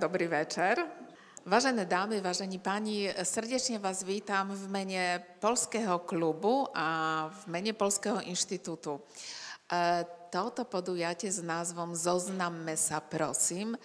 [0.00, 0.80] dobrý večer.
[1.44, 8.16] Vážené dámy, vážení páni, srdečne vás vítam v mene Polského klubu a v mene Polského
[8.24, 8.96] inštitútu.
[8.96, 9.00] E,
[10.32, 13.78] toto podujatie s názvom Zoznamme sa, prosím, e,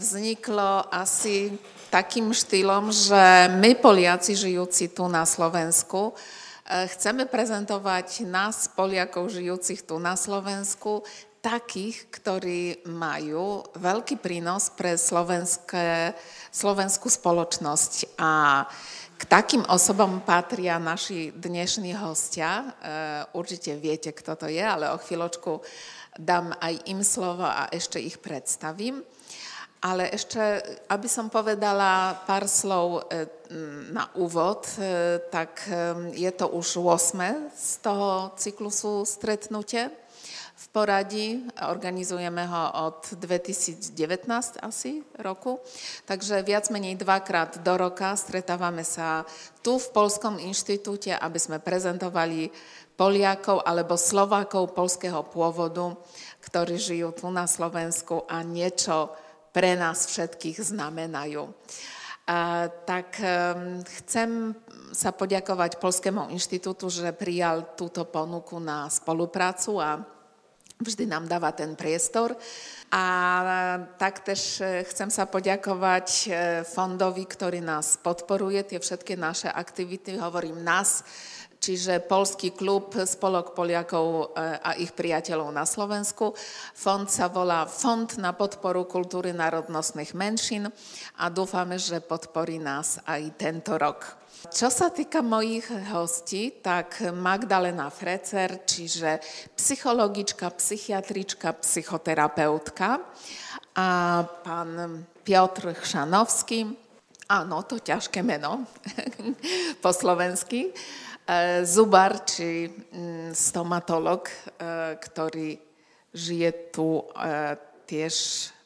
[0.00, 1.52] vzniklo asi
[1.92, 6.16] takým štýlom, že my Poliaci žijúci tu na Slovensku
[6.64, 11.04] e, chceme prezentovať nás, Poliakov žijúcich tu na Slovensku,
[11.46, 16.10] takých, ktorí majú veľký prínos pre slovenské,
[16.50, 18.18] slovenskú spoločnosť.
[18.18, 18.66] A
[19.14, 22.50] k takým osobom patria naši dnešní hostia.
[22.50, 22.66] E,
[23.38, 25.62] určite viete, kto to je, ale o chvíľočku
[26.18, 29.06] dám aj im slovo a ešte ich predstavím.
[29.86, 30.42] Ale ešte,
[30.90, 33.22] aby som povedala pár slov e,
[33.94, 35.62] na úvod, e, tak
[36.10, 37.54] je to už 8.
[37.54, 40.05] z toho cyklusu stretnutie
[40.56, 41.44] v poradí.
[41.68, 43.92] Organizujeme ho od 2019
[44.64, 45.60] asi roku.
[46.08, 49.28] Takže viac menej dvakrát do roka stretávame sa
[49.60, 52.48] tu v Polskom inštitúte, aby sme prezentovali
[52.96, 55.92] Poliakov alebo Slovákov polského pôvodu,
[56.40, 59.12] ktorí žijú tu na Slovensku a niečo
[59.52, 61.52] pre nás všetkých znamenajú.
[62.26, 64.56] A, tak um, chcem
[64.96, 70.15] sa poďakovať Polskému inštitútu, že prijal túto ponuku na spoluprácu a
[70.80, 72.36] vždy nám dáva ten priestor.
[72.92, 73.04] A
[73.98, 76.28] taktiež e, chcem sa poďakovať e,
[76.62, 81.02] fondovi, ktorý nás podporuje, tie všetky naše aktivity, hovorím nás,
[81.58, 84.24] čiže Polský klub Spolok Poliakov e,
[84.62, 86.38] a ich priateľov na Slovensku.
[86.78, 90.70] Fond sa volá Fond na podporu kultúry národnostných menšín
[91.18, 94.25] a dúfame, že podporí nás aj tento rok.
[94.46, 99.18] Čo sa týka mojich hostí, tak Magdalena Frecer, čiže
[99.58, 103.02] psychologička, psychiatrička, psychoterapeutka
[103.74, 103.88] a
[104.22, 106.70] pán Piotr Chšanovský,
[107.26, 108.62] áno, to ťažké meno
[109.82, 110.72] po slovensky, e,
[111.66, 114.34] zubar či mm, stomatolog, e,
[115.00, 115.58] ktorý
[116.14, 117.04] žije tu e,
[117.86, 118.14] tiež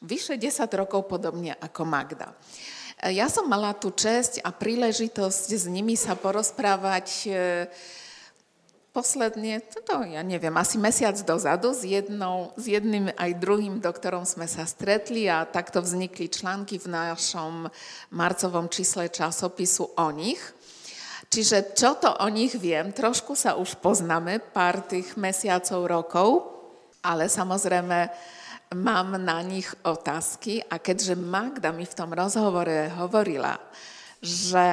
[0.01, 2.33] vyše 10 rokov podobne ako Magda.
[3.01, 7.29] Ja som mala tú česť a príležitosť s nimi sa porozprávať e,
[8.93, 14.45] posledne, toto ja neviem, asi mesiac dozadu s, jednou, s jedným aj druhým doktorom sme
[14.45, 17.73] sa stretli a takto vznikli články v našom
[18.13, 20.37] marcovom čísle časopisu o nich.
[21.31, 26.29] Čiže čo to o nich viem, trošku sa už poznáme, pár tých mesiacov, rokov,
[27.01, 28.13] ale samozrejme
[28.75, 33.59] mám na nich otázky a keďže Magda mi v tom rozhovore hovorila,
[34.23, 34.67] že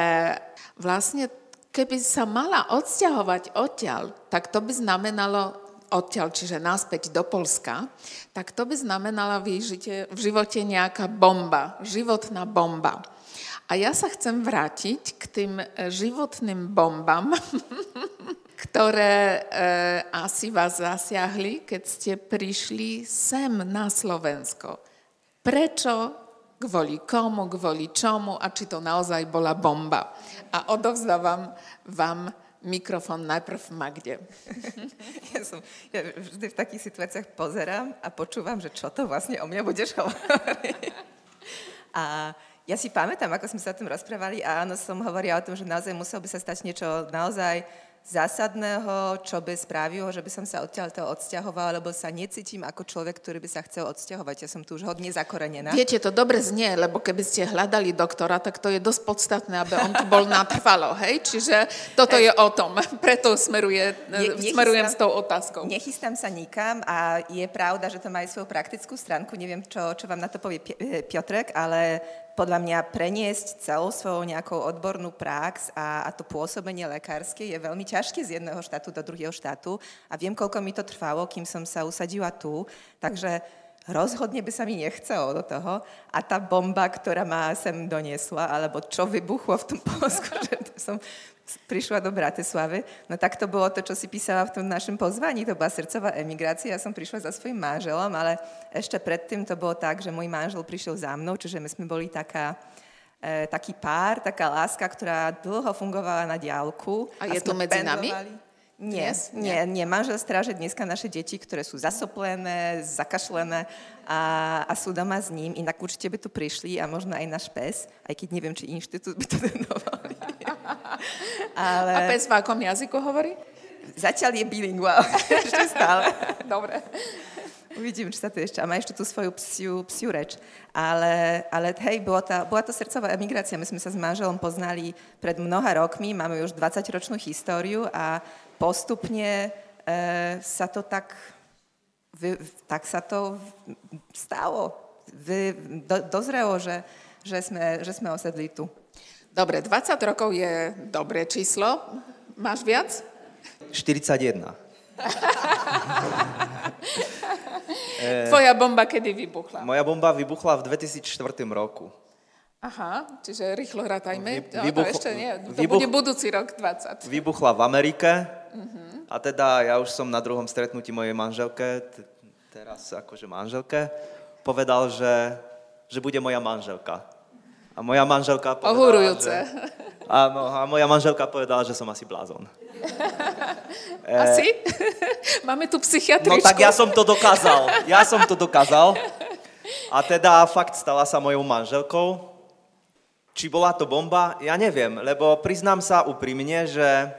[0.78, 1.26] vlastne
[1.74, 5.54] keby sa mala odsťahovať odtiaľ, tak to by znamenalo
[5.88, 7.88] odtiaľ, čiže naspäť do Polska,
[8.36, 9.58] tak to by znamenala v,
[10.08, 13.00] v živote nejaká bomba, životná bomba.
[13.68, 15.52] A ja sa chcem vrátiť k tým
[15.92, 17.36] životným bombám,
[18.58, 19.40] ktoré e,
[20.10, 24.82] asi vás zasiahli, keď ste prišli sem na Slovensko.
[25.38, 25.94] Prečo,
[26.58, 30.10] kvôli komu, kvôli čomu a či to naozaj bola bomba.
[30.50, 31.54] A odovzdávam
[31.86, 32.34] vám
[32.66, 34.18] mikrofón najprv Magde.
[35.30, 35.62] Ja, som,
[35.94, 39.94] ja vždy v takých situáciách pozerám a počúvam, že čo to vlastne o mňa budeš
[39.94, 40.82] hovoriť.
[41.94, 42.34] A
[42.66, 45.54] ja si pamätám, ako sme sa o tom rozprávali a áno, som hovorila o tom,
[45.54, 47.62] že naozaj muselo by sa stať niečo naozaj
[48.08, 52.88] zásadného, čo by spravilo, že by som sa odtiaľ toho odsťahovala, lebo sa necítim ako
[52.88, 54.36] človek, ktorý by sa chcel odsťahovať.
[54.44, 55.76] Ja som tu už hodne zakorenená.
[55.76, 59.76] Viete, to dobre znie, lebo keby ste hľadali doktora, tak to je dosť podstatné, aby
[59.76, 61.20] on tu bol natrvalo, hej?
[61.20, 62.80] Čiže toto je o tom.
[63.04, 65.68] Preto smeruje, ne, smerujem s tou otázkou.
[65.68, 69.36] Nechystám sa nikam a je pravda, že to má aj svoju praktickú stránku.
[69.36, 70.64] Neviem, čo, čo vám na to povie
[71.04, 72.00] Piotrek, ale
[72.38, 77.82] podľa mňa preniesť celou svojou nejakou odbornú prax a, a to pôsobenie lekárske je veľmi
[77.82, 81.66] ťažké z jedného štátu do druhého štátu a viem, koľko mi to trvalo, kým som
[81.66, 82.62] sa usadila tu.
[83.02, 83.42] Takže
[83.90, 85.82] rozhodne by sa mi nechcelo do toho
[86.14, 91.02] a tá bomba, ktorá ma sem doniesla, alebo čo vybuchlo v tom Polsku, že som
[91.64, 92.84] prišla do Bratislavy.
[93.08, 95.48] No tak to bolo to, čo si písala v tom našom pozvaní.
[95.48, 96.74] To bola srdcová emigrácia.
[96.74, 98.36] Ja som prišla za svojim manželom, ale
[98.74, 102.12] ešte predtým to bolo tak, že môj manžel prišiel za mnou, čiže my sme boli
[102.12, 102.52] taká,
[103.22, 107.08] e, taký pár, taká láska, ktorá dlho fungovala na diálku.
[107.16, 108.12] A, a je to medzi nami?
[108.78, 109.82] Nie, nie, nie.
[109.82, 113.66] Manžel stráže dneska naše deti, ktoré sú zasoplené, zakašlené
[114.06, 115.50] a, a sú doma s ním.
[115.58, 119.18] Inak určite by tu prišli a možno aj náš pes, aj keď neviem, či inštitút
[119.18, 119.36] by to
[119.66, 119.97] dovolil.
[121.58, 121.92] Ale...
[121.92, 123.36] A pes v akom jazyku hovorí?
[123.96, 125.00] Zatiaľ je bilinguál,
[125.42, 126.12] ešte stále.
[126.48, 126.82] Dobre.
[127.78, 128.58] Uvidím, či sa to ešte...
[128.58, 130.34] A má ešte tú svoju psiu, psiu reč.
[130.74, 133.60] Ale, ale hej, bola, tá, bola to srdcová emigrácia.
[133.60, 138.18] My sme sa s manželom poznali pred mnoha rokmi, máme už 20-ročnú históriu a
[138.58, 139.54] postupne
[139.86, 140.00] e,
[140.42, 141.14] sa to tak...
[142.18, 142.34] Vy,
[142.66, 143.38] tak sa to
[144.10, 144.74] stalo.
[145.14, 145.54] Vy,
[145.86, 146.82] do, dozrelo, že,
[147.22, 148.66] že, sme, že sme osedli tu.
[149.30, 151.78] Dobre, 20 rokov je dobré číslo.
[152.34, 153.02] Máš viac?
[153.70, 154.42] 41.
[158.28, 159.60] Tvoja bomba kedy vybuchla?
[159.62, 161.90] Moja bomba vybuchla v 2004 roku.
[162.58, 164.30] Aha, čiže rýchlo hratajme.
[164.42, 167.06] Vy- No, vybuch- to ešte nie, to vybuch- bude budúci rok 20.
[167.06, 168.10] Vybuchla v Amerike
[169.06, 172.02] a teda ja už som na druhom stretnutí mojej manželke, t-
[172.50, 173.86] teraz akože manželke,
[174.42, 175.38] povedal, že,
[175.86, 177.06] že bude moja manželka.
[177.78, 179.30] A moja manželka povedala, Ohúrujúce.
[179.30, 179.54] Že,
[180.10, 182.42] áno, a moja manželka povedala, že som asi blázon.
[184.26, 184.50] Asi?
[185.46, 186.42] Máme tu psychiatričku.
[186.42, 187.86] No tak ja som to dokázal.
[187.86, 188.98] Ja som to dokázal.
[189.94, 192.34] A teda fakt stala sa mojou manželkou.
[193.30, 197.14] Či bola to bomba, ja neviem, lebo priznám sa úprimne, že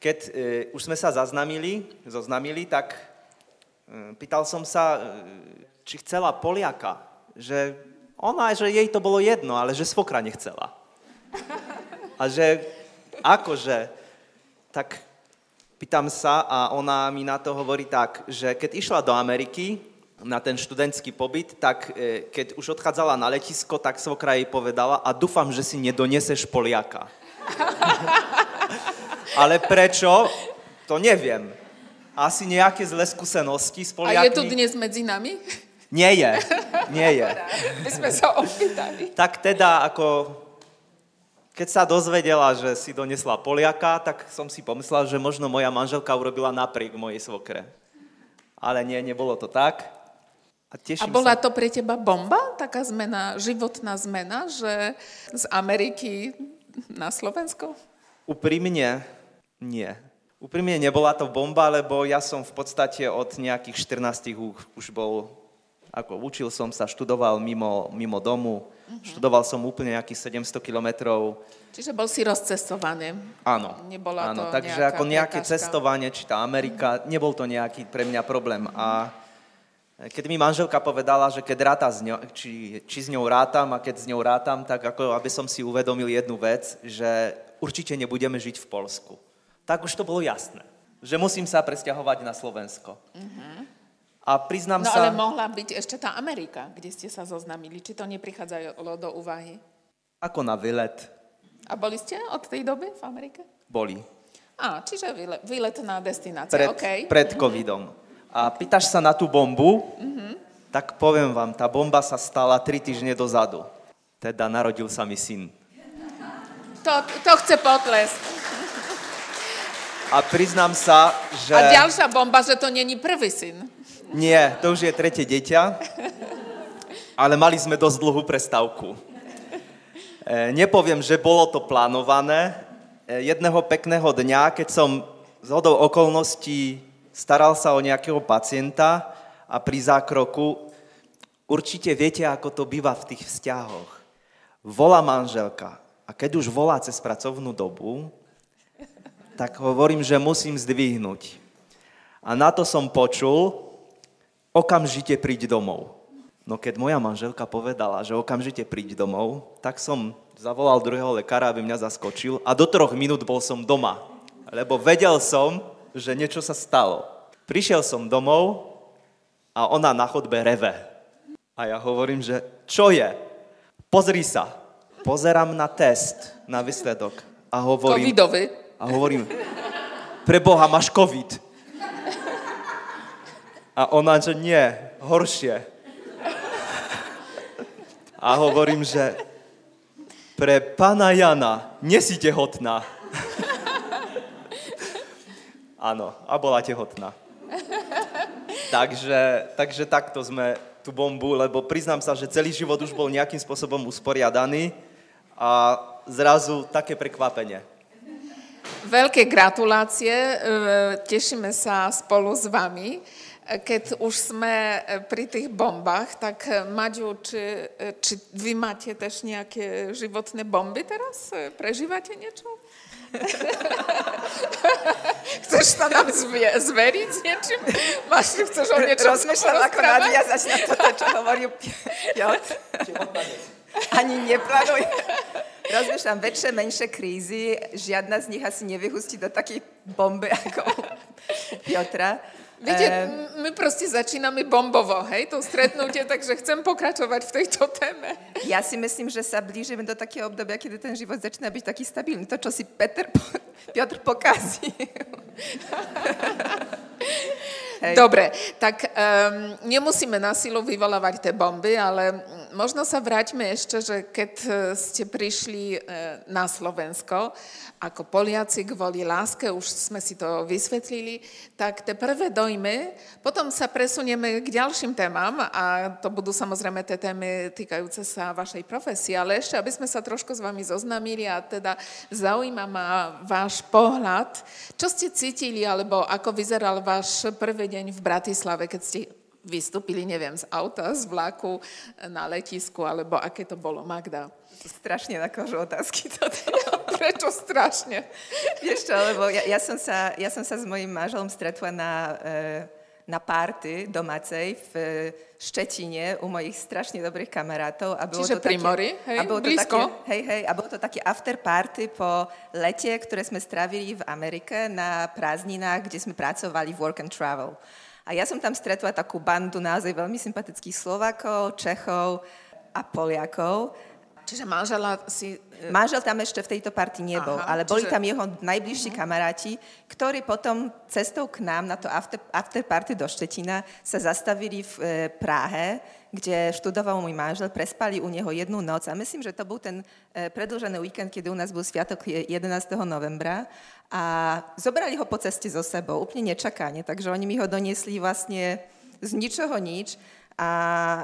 [0.00, 0.28] keď e,
[0.72, 5.00] už sme sa zaznamili, zoznamili, tak e, pýtal som sa, e,
[5.84, 7.04] či chcela Poliaka.
[7.36, 7.76] Že
[8.20, 10.76] ona, že jej to bolo jedno, ale že svokra nechcela.
[12.20, 12.68] A že
[13.24, 13.88] akože,
[14.68, 15.00] tak
[15.80, 19.80] pýtam sa a ona mi na to hovorí tak, že keď išla do Ameriky
[20.20, 25.00] na ten študentský pobyt, tak e, keď už odchádzala na letisko, tak svokra jej povedala
[25.00, 27.08] a dúfam, že si nedoneseš Poliaka.
[29.40, 30.28] Ale prečo?
[30.84, 31.48] To neviem.
[32.12, 34.28] Asi nejaké zlé skúsenosti s A Poliakmi.
[34.28, 35.40] je tu dnes medzi nami?
[35.90, 36.32] Nie je,
[36.94, 37.28] nie je.
[37.82, 39.10] My sme sa opýtali.
[39.10, 40.38] Tak teda ako,
[41.50, 46.14] keď sa dozvedela, že si donesla Poliaka, tak som si pomyslel, že možno moja manželka
[46.14, 47.66] urobila napriek mojej svokre.
[48.54, 49.82] Ale nie, nebolo to tak.
[50.70, 51.42] A A bola sa.
[51.42, 52.38] to pre teba bomba?
[52.54, 54.94] Taká zmena, životná zmena, že
[55.34, 56.30] z Ameriky
[56.86, 57.74] na Slovensko?
[58.30, 59.02] Úprimne,
[59.58, 59.90] nie.
[60.38, 65.26] Úprimne nebola to bomba, lebo ja som v podstate od nejakých 14 už, už bol,
[65.90, 68.70] ako učil som sa, študoval mimo, mimo domu,
[69.02, 71.38] študoval som úplne nejakých 700 kilometrov
[71.70, 73.14] Čiže bol si rozcestovaný.
[73.46, 73.78] Áno.
[73.86, 75.54] Nebola áno, to takže ako nejaké prekážka.
[75.54, 78.66] cestovanie, či tá Amerika, nebol to nejaký pre mňa problém.
[78.74, 79.14] A
[80.10, 83.78] keď mi manželka povedala, že keď ráta s ňou, či, či s ňou rátam a
[83.78, 88.40] keď s ňou rátam, tak ako aby som si uvedomil jednu vec, že určite nebudeme
[88.40, 89.14] žiť v Polsku.
[89.62, 90.66] Tak už to bolo jasné,
[90.98, 92.98] že musím sa presťahovať na Slovensko.
[94.20, 95.00] A priznám No sa...
[95.00, 97.80] ale mohla byť ešte tá Amerika, kde ste sa zoznamili.
[97.80, 99.56] Či to neprichádzalo do úvahy?
[100.20, 101.08] Ako na výlet
[101.64, 103.40] A boli ste od tej doby v Amerike?
[103.70, 103.96] boli.
[104.60, 106.84] Á, čiže výlet, výletná destinácia, pred, OK.
[107.08, 107.88] pred covidom.
[108.28, 109.80] A pýtaš sa na tú bombu,
[110.68, 113.64] tak poviem vám, tá bomba sa stala tri týždne dozadu.
[114.20, 115.48] Teda narodil sa mi syn.
[116.84, 116.92] To,
[117.24, 118.20] to chce potlesk.
[120.12, 121.14] A priznám sa,
[121.46, 121.54] že...
[121.54, 123.64] A ďalšia bomba, že to není prvý syn.
[124.10, 125.78] Nie, to už je tretie dieťa,
[127.14, 128.98] ale mali sme dosť dlhú prestávku.
[130.26, 132.58] E, nepoviem, že bolo to plánované.
[133.06, 135.06] E, jedného pekného dňa, keď som
[135.46, 136.82] z hodou okolností
[137.14, 139.14] staral sa o nejakého pacienta
[139.46, 140.58] a pri zákroku,
[141.46, 143.94] určite viete, ako to býva v tých vzťahoch.
[144.66, 148.10] Volá manželka a keď už volá cez pracovnú dobu,
[149.38, 151.38] tak hovorím, že musím zdvihnúť.
[152.26, 153.69] A na to som počul,
[154.50, 156.00] okamžite príď domov.
[156.48, 161.62] No keď moja manželka povedala, že okamžite príď domov, tak som zavolal druhého lekára, aby
[161.62, 164.02] mňa zaskočil a do troch minút bol som doma.
[164.50, 165.62] Lebo vedel som,
[165.94, 167.06] že niečo sa stalo.
[167.46, 168.74] Prišiel som domov
[169.54, 170.74] a ona na chodbe reve.
[171.54, 173.14] A ja hovorím, že čo je?
[173.92, 174.50] Pozri sa.
[175.06, 177.14] Pozerám na test, na výsledok.
[177.50, 178.42] A hovorím, Covidový.
[178.78, 179.22] a hovorím,
[180.22, 181.49] pre Boha, máš COVID.
[183.76, 184.60] A ona, že nie,
[185.00, 185.62] horšie.
[188.20, 189.16] A hovorím, že
[190.36, 192.84] pre pána Jana, nie si tehotná.
[195.80, 197.16] Áno, a bola tehotná.
[198.68, 203.40] takže, takže takto sme tú bombu, lebo priznám sa, že celý život už bol nejakým
[203.40, 204.72] spôsobom usporiadaný
[205.36, 207.64] a zrazu také prekvapenie.
[208.88, 210.36] Veľké gratulácie, e,
[211.04, 213.04] tešíme sa spolu s vami.
[213.50, 218.54] E, Keď už sme e, pri tých bombách, tak e, Maďu, či, e, či vy
[218.54, 221.34] máte tež nejaké životné bomby teraz?
[221.34, 222.46] E, Prežívate niečo?
[225.42, 227.58] Chceš sa nám zvie, zveriť s niečím?
[228.06, 231.50] Máš, chceš o niečom Rozmýšľam, ako nadviazať na toto, čo hovorí
[232.14, 232.54] Piotr.
[233.98, 234.86] Ani neplánujem.
[235.70, 239.58] Rozmýšľam, väčšie, menšie krízy, žiadna z nich asi nevyhustí do takej
[239.90, 240.82] bomby ako u
[241.66, 242.22] Piotra.
[242.60, 248.12] Viete, um, my proste začíname bombovo, hej, to stretnutie, takže chcem pokračovať v tejto téme.
[248.44, 251.88] Ja si myslím, že sa blížime do takého obdobia, kedy ten život začína byť taký
[251.88, 252.28] stabilný.
[252.28, 253.08] To, čo si Peter,
[253.74, 254.68] Piotr pokazí.
[257.80, 257.96] Hej.
[257.96, 258.28] Dobre,
[258.60, 262.12] tak um, nemusíme na silu vyvolávať tie bomby, ale
[262.52, 267.32] možno sa vráťme ešte, že keď e, ste prišli uh, na Slovensko,
[267.80, 271.22] ako Poliaci kvôli láske, už sme si to vysvetlili,
[271.54, 276.98] tak tie prvé dojmy, potom sa presunieme k ďalším témam a to budú samozrejme tie
[277.00, 281.40] témy týkajúce sa vašej profesie, ale ešte, aby sme sa trošku s vami zoznámili a
[281.40, 281.76] teda
[282.12, 282.86] zaujíma ma
[283.24, 284.40] váš pohľad,
[284.76, 290.36] čo ste cítili, alebo ako vyzeral váš prvý deň v Bratislave, keď ste vystúpili, neviem,
[290.36, 291.60] z auta, z vlaku
[292.08, 294.28] na letisku, alebo aké to bolo, Magda?
[294.60, 296.52] Strašne na kožu otázky toto.
[297.00, 298.04] Prečo strašne?
[298.60, 301.92] Vieš čo, lebo ja, ja, som, sa, ja som sa s mojím manželom stretla na,
[302.20, 302.68] e,
[303.08, 304.72] na párty domácej v
[305.40, 307.96] Štetine u mojich strašne dobrých kamarátov.
[307.96, 308.88] A bolo Čiže to pri také, mori?
[309.08, 309.76] Hej, a bolo blízko?
[309.80, 313.96] To také, hej, hej, a bolo to také after party po lete, ktoré sme strávili
[313.96, 317.56] v Amerike na prázdninách, kde sme pracovali Work and Travel.
[318.10, 322.26] A ja som tam stretla takú bandu naozaj veľmi sympatických Slovakov, Čechov
[322.74, 323.70] a Poliakov.
[324.30, 325.42] Čiže manžela si...
[325.58, 327.90] E, Manžel tam ešte v tejto partii nebol, Aha, ale boli čiže...
[327.90, 329.02] tam jeho najbližší uh-huh.
[329.02, 329.58] kamaráti,
[329.90, 334.74] ktorí potom cestou k nám na to after, after party do Štetina sa zastavili v
[334.78, 335.82] e, Práhe,
[336.14, 339.82] kde študoval môj manžel, prespali u neho jednu noc a myslím, že to bol ten
[340.14, 342.30] e, predlžený víkend, kedy u nás bol sviatok 11.
[342.86, 343.50] novembra
[343.90, 344.02] a
[344.54, 348.62] zobrali ho po ceste so sebou, úplne nečakane, takže oni mi ho doniesli vlastne
[349.02, 349.98] z ničoho nič
[350.40, 350.48] a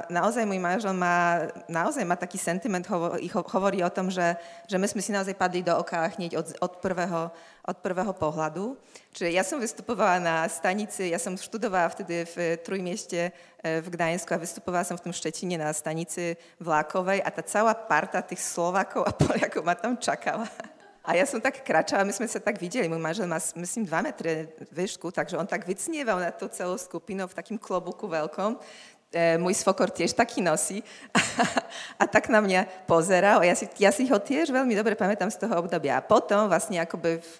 [0.09, 4.33] naozaj môj manžel má, naozaj má taký sentiment, hovorí, hovorí o tom, že,
[4.65, 7.29] že my sme si naozaj padli do oka hneď od, od, prvého,
[7.61, 8.73] od prvého pohľadu.
[9.13, 14.33] Čiže ja som vystupovala na stanici, ja som študovala vtedy v Trujmieste e, v Gdaňsku
[14.33, 19.05] a vystupovala som v tom Štetine na stanici Vlákovej a tá celá parta tých Slovákov
[19.05, 20.49] a Poliakov ma tam čakala.
[21.07, 24.07] A ja som tak kračala, my sme sa tak videli, môj manžel má, myslím, 2
[24.11, 28.59] metre výšku, takže on tak vycnieval na tú celú skupinu v takým klobuku veľkom
[29.11, 30.83] e, môj svokor tiež taký nosí
[32.01, 33.43] a tak na mňa pozeral.
[33.43, 35.99] Ja si, ja si ho tiež veľmi dobre pamätám z toho obdobia.
[35.99, 37.31] A potom vlastne akoby v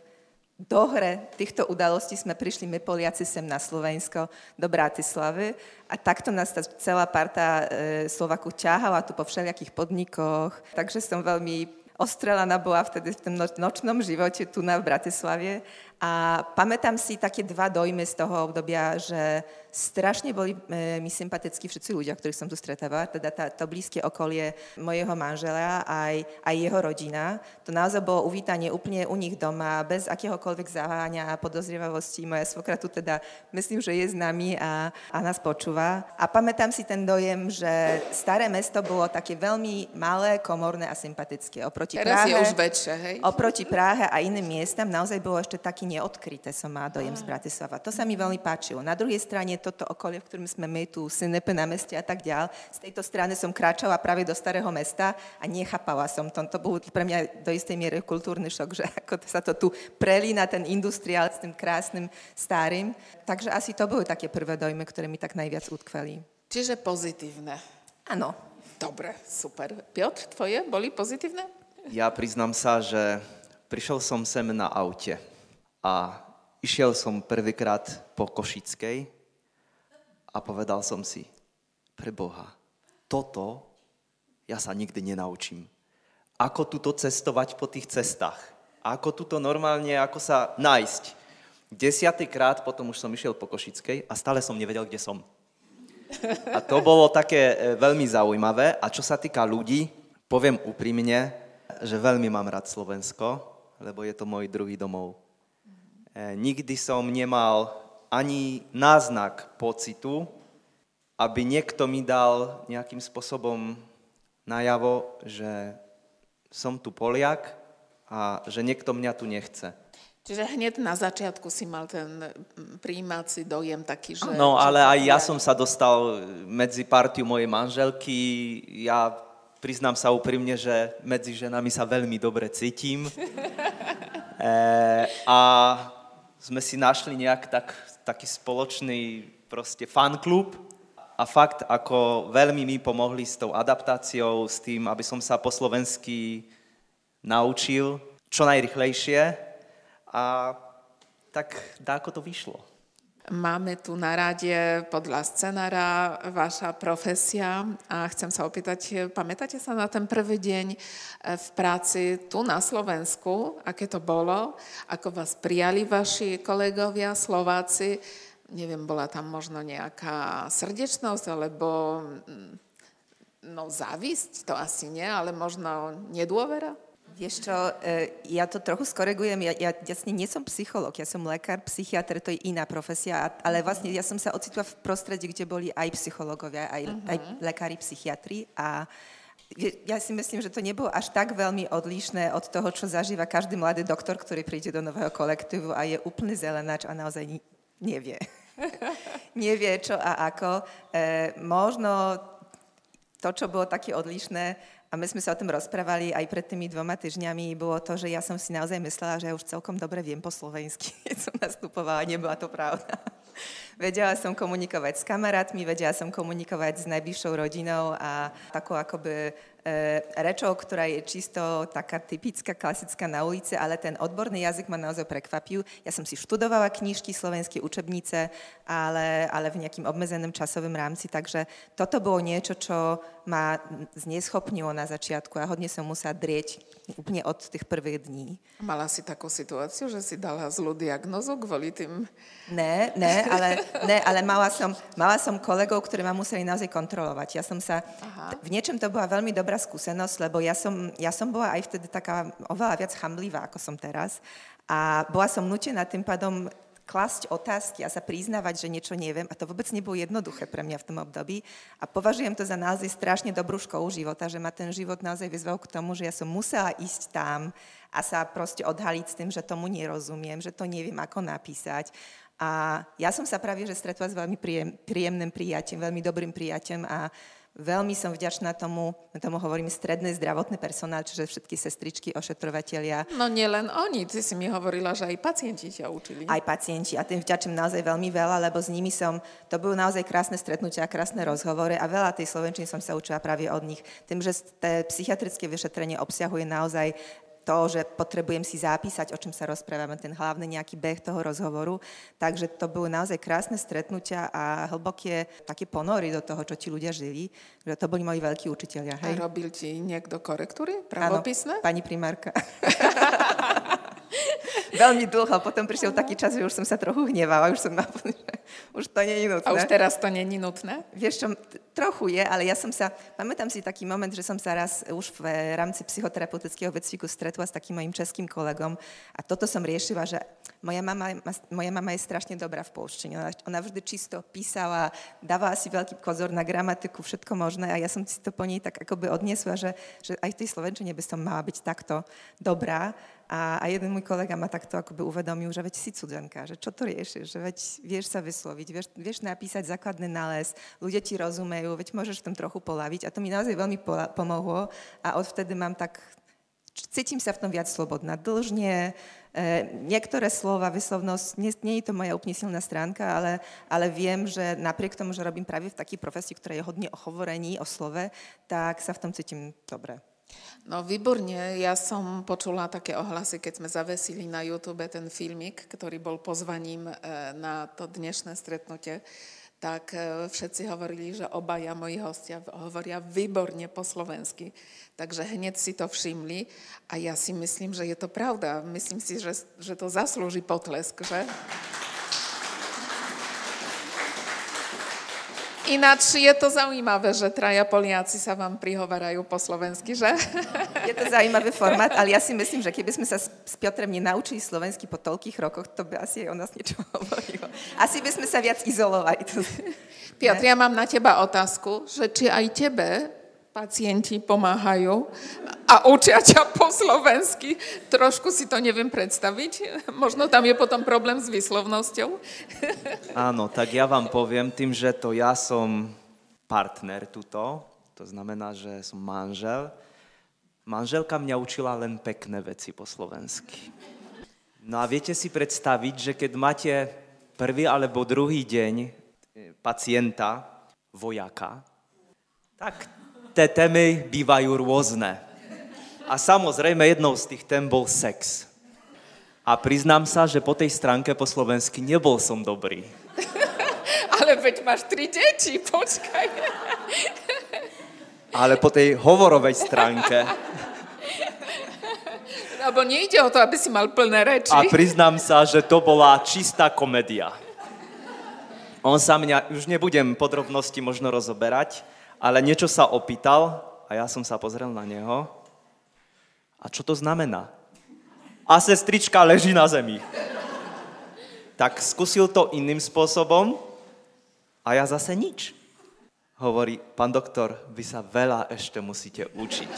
[0.57, 4.25] dohre týchto udalostí sme prišli my Poliaci sem na Slovensko
[4.57, 5.53] do Bratislavy
[5.85, 10.57] a takto nás tá celá parta e, Slovaku ťahala tu po všelijakých podnikoch.
[10.73, 15.65] Takže som veľmi ostrelaná bola vtedy v tom nočnom živote tu na v Bratislave
[15.97, 19.41] a pamätám si také dva dojmy z toho obdobia, že
[19.77, 24.01] strašne boli e, mi sympatickí všetci ľudia, ktorých som tu stretávala, teda tá, to blízke
[24.01, 27.37] okolie mojeho manžela aj, aj jeho rodina.
[27.61, 32.25] To naozaj bolo uvítanie úplne u nich doma, bez akéhokoľvek zaháňa a podozrievavosti.
[32.25, 33.21] Moja svokra tu teda
[33.53, 36.09] myslím, že je s nami a, a nás počúva.
[36.17, 41.61] A pamätám si ten dojem, že staré mesto bolo také veľmi malé, komorné a sympatické.
[41.61, 43.15] Oproti Teraz Práhe, je už väčšie, hej?
[43.21, 47.77] Oproti Práhe a iným miestam naozaj bolo ešte taký neodkryté som má dojem z Bratislava.
[47.77, 48.81] To sa mi veľmi páčilo.
[48.81, 52.23] Na druhej strane toto okolie, v ktorom sme my tu, Sinepe na meste a tak
[52.23, 56.39] ďalej, z tejto strany som kráčala práve do starého mesta a nechápala som to.
[56.47, 59.67] To bol pre mňa do istej miery kultúrny šok, že ako sa to tu
[59.99, 62.95] prelína ten industriál s tým krásnym starým.
[63.27, 66.23] Takže asi to boli také prvé dojmy, ktoré mi tak najviac utkveli.
[66.47, 67.59] Čiže pozitívne.
[68.07, 68.31] Áno.
[68.77, 69.73] Dobre, super.
[69.89, 71.49] Piotr, tvoje boli pozitívne?
[71.89, 73.17] Ja priznám sa, že
[73.73, 75.17] prišiel som sem na aute.
[75.81, 76.21] A
[76.61, 79.09] išiel som prvýkrát po Košickej
[80.31, 81.25] a povedal som si,
[81.97, 82.53] pre Boha,
[83.09, 83.65] toto
[84.47, 85.67] ja sa nikdy nenaučím.
[86.37, 88.37] Ako tuto cestovať po tých cestách?
[88.85, 91.17] Ako tuto normálne, ako sa nájsť?
[91.67, 95.19] Desiatýkrát potom už som išiel po Košickej a stále som nevedel, kde som.
[96.55, 98.79] A to bolo také e, veľmi zaujímavé.
[98.79, 99.91] A čo sa týka ľudí,
[100.31, 101.35] poviem úprimne,
[101.83, 103.43] že veľmi mám rád Slovensko,
[103.83, 105.19] lebo je to môj druhý domov.
[106.15, 107.75] E, nikdy som nemal
[108.09, 110.27] ani náznak pocitu,
[111.17, 113.73] aby niekto mi dal nejakým spôsobom
[114.45, 115.75] najavo, že
[116.47, 117.51] som tu Poliak
[118.07, 119.75] a že niekto mňa tu nechce.
[120.27, 122.19] Čiže hneď na začiatku si mal ten
[122.83, 124.27] príjímací dojem taký, že...
[124.35, 128.59] No, ale aj ja som sa dostal medzi partiu mojej manželky.
[128.83, 129.15] Ja
[129.63, 133.07] priznám sa úprimne, že medzi ženami sa veľmi dobre cítim.
[135.23, 135.39] a
[136.43, 137.71] sme si našli nejak tak,
[138.07, 140.55] taký spoločný proste fanklub
[141.19, 145.51] a fakt, ako veľmi mi pomohli s tou adaptáciou, s tým, aby som sa po
[145.51, 146.47] slovensky
[147.19, 147.99] naučil
[148.31, 149.35] čo najrychlejšie
[150.07, 150.55] a
[151.35, 152.63] tak dáko to vyšlo.
[153.27, 159.91] Máme tu na rade podľa scenára vaša profesia a chcem sa opýtať, pamätáte sa na
[159.91, 160.77] ten prvý deň e,
[161.35, 164.55] v práci tu na Slovensku, aké to bolo,
[164.87, 167.99] ako vás prijali vaši kolegovia Slováci,
[168.55, 171.67] neviem, bola tam možno nejaká srdečnosť alebo
[172.31, 172.53] mm,
[173.51, 176.86] no závisť, to asi nie, ale možno nedôvera?
[177.17, 181.25] Vieš čo, e, ja to trochu skoregujem, ja, ja jasne nie som psycholog, ja som
[181.25, 185.49] lekár, psychiatr, to je iná profesia, ale vlastne ja som sa ocitla v prostredí, kde
[185.49, 187.09] boli aj psychológovia, aj, uh-huh.
[187.09, 188.85] aj lekári, psychiatri a
[189.87, 193.55] ja si myslím, že to nebolo až tak veľmi odlišné od toho, čo zažíva každý
[193.55, 197.39] mladý doktor, ktorý príde do nového kolektívu a je úplný zelenáč a naozaj
[197.79, 198.19] nevie.
[199.39, 200.67] nevie čo a ako.
[200.91, 202.19] E, možno
[203.23, 206.71] to, čo bolo také odlišné, a my sme sa o tom rozprávali aj pred tými
[206.71, 209.99] dvoma týždňami, bolo to, že ja som si naozaj myslela, že ja už celkom dobre
[209.99, 212.95] viem po slovensky, keď som nastupovala, nebola to pravda.
[213.75, 219.35] vedela som komunikovať s kamarátmi, vedela som komunikovať s najbližšou rodinou a takou akoby
[220.15, 225.03] rečou, ktorá je čisto taká typická, klasická na ulici, ale ten odborný jazyk ma naozaj
[225.03, 225.67] prekvapil.
[225.83, 228.31] Ja som si študovala knižky, slovenské učebnice,
[228.63, 231.45] ale, ale v nejakým obmedzeným časovým rámci, takže
[231.75, 233.59] toto bolo niečo, čo ma
[233.99, 236.63] zneschopnilo na začiatku a hodne som musela drieť
[236.95, 238.39] úplne od tých prvých dní.
[238.63, 242.07] Mala si takú situáciu, že si dala zlú diagnozu kvôli tým...
[242.47, 247.35] Ne, ne, ale, ne, ale mala, som, mala som kolegov, ktorí ma museli naozaj kontrolovať.
[247.35, 247.83] Ja som sa...
[247.83, 248.39] Aha.
[248.39, 251.89] V niečom to bola veľmi dobrá skúsenosť, lebo ja som, ja som bola aj vtedy
[251.89, 254.21] taká oveľa viac chamlivá, ako som teraz.
[254.69, 256.47] A bola som nutená tým pádom
[256.87, 259.27] klasť otázky a sa priznávať, že niečo neviem.
[259.27, 261.43] A to vôbec nebolo jednoduché pre mňa v tom období.
[261.83, 265.59] A považujem to za naozaj strašne dobrú školu života, že ma ten život naozaj vyzval
[265.59, 267.51] k tomu, že ja som musela ísť tam
[267.91, 271.91] a sa proste odhaliť s tým, že tomu nerozumiem, že to neviem, ako napísať.
[272.39, 274.39] A ja som sa práve, že stretla s veľmi
[274.87, 277.11] príjemným prijatím, veľmi dobrým prijatím a
[277.57, 283.09] Veľmi som vďačná tomu, tomu hovorím stredné zdravotné personál, čiže všetky sestričky, ošetrovatelia.
[283.17, 286.29] No nielen oni, ty si mi hovorila, že aj pacienti ťa učili.
[286.29, 289.17] Aj pacienti a tým vďačím naozaj veľmi veľa, lebo s nimi som,
[289.49, 293.49] to bolo naozaj krásne stretnutia, krásne rozhovory a veľa tej slovenčiny som sa učila práve
[293.49, 293.81] od nich.
[294.05, 296.93] Tým, že té psychiatrické vyšetrenie obsahuje naozaj
[297.47, 301.79] to, že potrebujem si zapísať, o čom sa rozprávame, ten hlavný nejaký beh toho rozhovoru.
[302.19, 306.91] Takže to boli naozaj krásne stretnutia a hlboké také ponory do toho, čo ti ľudia
[306.91, 307.31] žili.
[307.63, 308.99] Že to boli moji veľkí učiteľia.
[308.99, 309.15] Hej?
[309.15, 311.63] A robil ti niekto korektúry pravopisné?
[311.63, 312.35] Áno, pani primárka.
[314.81, 318.33] Veľmi dlho, potom prišiel taký čas, že už som sa trochu hnevala, už som naplnila,
[318.77, 319.47] už to nie je nutné.
[319.47, 320.75] A už teraz to nie je nutné?
[320.95, 321.27] Vieš čo,
[321.75, 322.89] trochu je, ale ja som sa,
[323.19, 327.53] pamätám si taký moment, že som sa raz už v rámci psychoterapeutického vecviku stretla s
[327.53, 328.75] takým mojim českým kolegom
[329.13, 330.19] a toto som riešila, že
[330.61, 331.21] moja mama,
[331.53, 333.13] moja mama je strašne dobrá v polštine.
[333.21, 334.89] Ona, ona vždy čisto písala,
[335.21, 338.57] dávala si veľký pozor na gramatiku, všetko možné a ja som si to po nej
[338.57, 342.01] tak akoby odniesla, že, že aj v tej slovenčine by som mala byť takto
[342.41, 342.97] dobrá.
[343.27, 346.71] A, a jeden môj kolega ma takto akoby uvedomil, že veď si cudzenka, že čo
[346.71, 351.75] to riešiš, že veď vieš sa vysloviť, vieš, vieš napísať základný nález, ľudia ti rozumejú,
[351.75, 353.03] veď môžeš v tom trochu polaviť.
[353.03, 353.83] A to mi naozaj veľmi
[354.15, 354.71] pomohlo
[355.03, 355.99] a odvtedy mám tak,
[356.87, 358.15] cítim sa v tom viac slobodná.
[358.15, 358.95] Dlžne,
[359.35, 359.41] e,
[359.91, 360.31] niektoré
[361.35, 365.43] nie, nie to moja úplne silná stránka, ale, ale viem, že napriek tomu, že robím
[365.43, 368.07] práve v takej profesii, ktorá je hodne o hovorení, o slove,
[368.47, 369.11] tak sa v tom
[369.67, 369.99] dobre.
[370.67, 375.95] No výborne, ja som počula také ohlasy, keď sme zavesili na YouTube ten filmik, ktorý
[375.95, 376.93] bol pozvaním e,
[377.39, 378.99] na to dnešné stretnutie,
[379.63, 384.51] tak e, všetci hovorili, že obaja moji hostia hovoria výborne po slovensky.
[384.99, 386.51] Takže hneď si to všimli
[386.91, 388.59] a ja si myslím, že je to pravda.
[388.67, 391.23] Myslím si, že, že to zaslúži potlesk, že?
[395.67, 400.07] Ináč je to zaujímavé, že traja Poliaci sa vám prihovarajú po slovensky, že?
[400.87, 404.39] Je to zaujímavý formát, ale ja si myslím, že keby sme sa s Piotrem nenaučili
[404.39, 407.51] slovensky po toľkých rokoch, to by asi aj o nás niečo hovorilo.
[407.75, 409.27] Asi by sme sa viac izolovali.
[410.15, 413.16] Piotr, ja mám na teba otázku, že či aj tebe
[413.57, 415.09] pacienti pomáhajú
[415.65, 417.57] a učia ťa po slovensky.
[417.89, 419.81] Trošku si to neviem predstaviť.
[419.97, 422.21] Možno tam je potom problém s výslovnosťou.
[423.17, 425.89] Áno, tak ja vám poviem tým, že to ja som
[426.45, 427.65] partner tuto,
[427.97, 429.73] to znamená, že som manžel.
[430.69, 433.73] Manželka mňa učila len pekné veci po slovensky.
[434.61, 436.73] No a viete si predstaviť, že keď máte
[437.33, 438.89] prvý alebo druhý deň e,
[439.63, 440.45] pacienta,
[440.91, 441.63] vojaka,
[442.59, 442.96] tak
[443.37, 445.21] tie témy bývajú rôzne.
[446.09, 448.49] A samozrejme jednou z tých tém bol sex.
[449.45, 452.81] A priznám sa, že po tej stránke po slovensky nebol som dobrý.
[454.17, 456.25] Ale veď máš tri deti, počkaj.
[458.33, 460.25] Ale po tej hovorovej stránke.
[462.65, 464.51] Lebo nejde o to, aby si mal plné reči.
[464.51, 467.29] A priznám sa, že to bola čistá komédia.
[468.81, 471.85] On sa mňa, už nebudem podrobnosti možno rozoberať,
[472.17, 475.29] ale niečo sa opýtal a ja som sa pozrel na neho
[476.57, 477.47] a čo to znamená?
[478.47, 480.01] A sestrička leží na zemi.
[481.57, 483.57] Tak skúsil to iným spôsobom
[484.65, 485.53] a ja zase nič.
[486.37, 489.73] Hovorí, pán doktor, vy sa veľa ešte musíte učiť.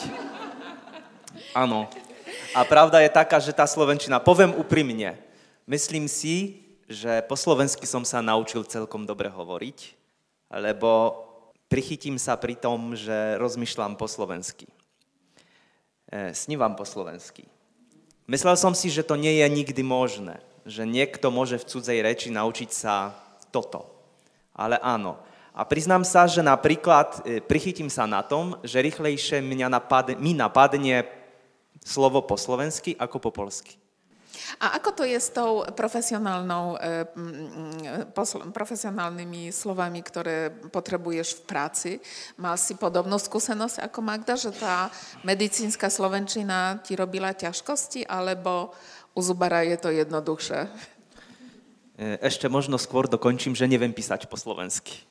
[1.55, 1.87] Áno.
[2.51, 5.15] A pravda je taká, že tá slovenčina, poviem úprimne,
[5.69, 9.93] myslím si, že po slovensky som sa naučil celkom dobre hovoriť,
[10.51, 11.13] lebo
[11.69, 14.67] prichytím sa pri tom, že rozmýšľam po slovensky.
[16.09, 17.45] E, snívam po slovensky.
[18.25, 22.27] Myslel som si, že to nie je nikdy možné, že niekto môže v cudzej reči
[22.29, 23.13] naučiť sa
[23.53, 23.89] toto.
[24.53, 25.17] Ale áno.
[25.55, 30.33] A priznám sa, že napríklad e, prichytím sa na tom, že rýchlejšie mňa napadne, mi
[30.35, 31.07] napadne
[31.85, 33.78] slovo po slovensky ako po polsky.
[34.59, 36.93] A ako to je s tou profesionálnou, e,
[38.51, 41.91] profesionálnymi slovami, ktoré potrebuješ v práci?
[42.35, 44.91] Mal si podobnú skúsenosť ako Magda, že tá
[45.23, 48.73] medicínska slovenčina ti robila ťažkosti, alebo
[49.15, 50.59] u Zubara je to jednoduchšie?
[51.99, 55.03] E, ešte možno skôr dokončím, že neviem písať po slovensky.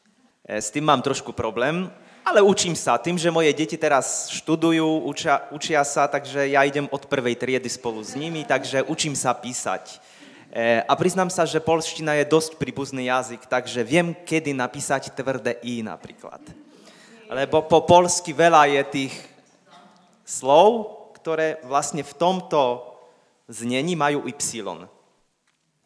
[0.49, 1.93] E, s tým mám trošku problém,
[2.29, 3.01] ale učím sa.
[3.01, 7.73] Tým, že moje deti teraz študujú, učia, učia sa, takže ja idem od prvej triedy
[7.73, 9.97] spolu s nimi, takže učím sa písať.
[10.53, 15.57] E, a priznám sa, že polština je dosť príbuzný jazyk, takže viem, kedy napísať tvrdé
[15.65, 16.45] i napríklad.
[17.33, 19.15] Lebo po polsky veľa je tých
[20.29, 22.85] slov, ktoré vlastne v tomto
[23.49, 24.37] znení majú y.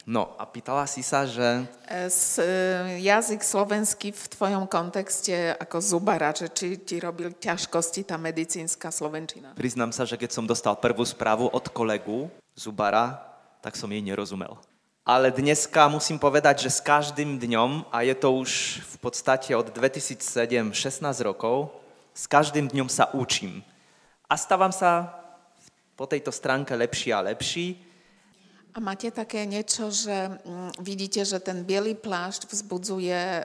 [0.03, 1.63] No a pýtala si sa, že...
[1.87, 8.19] S, e, jazyk slovenský v tvojom kontexte ako zubara, že či ti robil ťažkosti tá
[8.19, 9.55] medicínska slovenčina?
[9.55, 12.27] Priznám sa, že keď som dostal prvú správu od kolegu
[12.59, 13.23] zubara,
[13.63, 14.59] tak som jej nerozumel.
[15.07, 19.71] Ale dneska musím povedať, že s každým dňom, a je to už v podstate od
[19.71, 20.19] 2007
[20.75, 21.71] 16 rokov,
[22.11, 23.63] s každým dňom sa učím.
[24.27, 25.15] A stávam sa
[25.95, 27.92] po tejto stránke lepší a lepší,
[28.73, 33.43] a máte také niečo, že mm, vidíte, že ten biely plášť vzbudzuje e,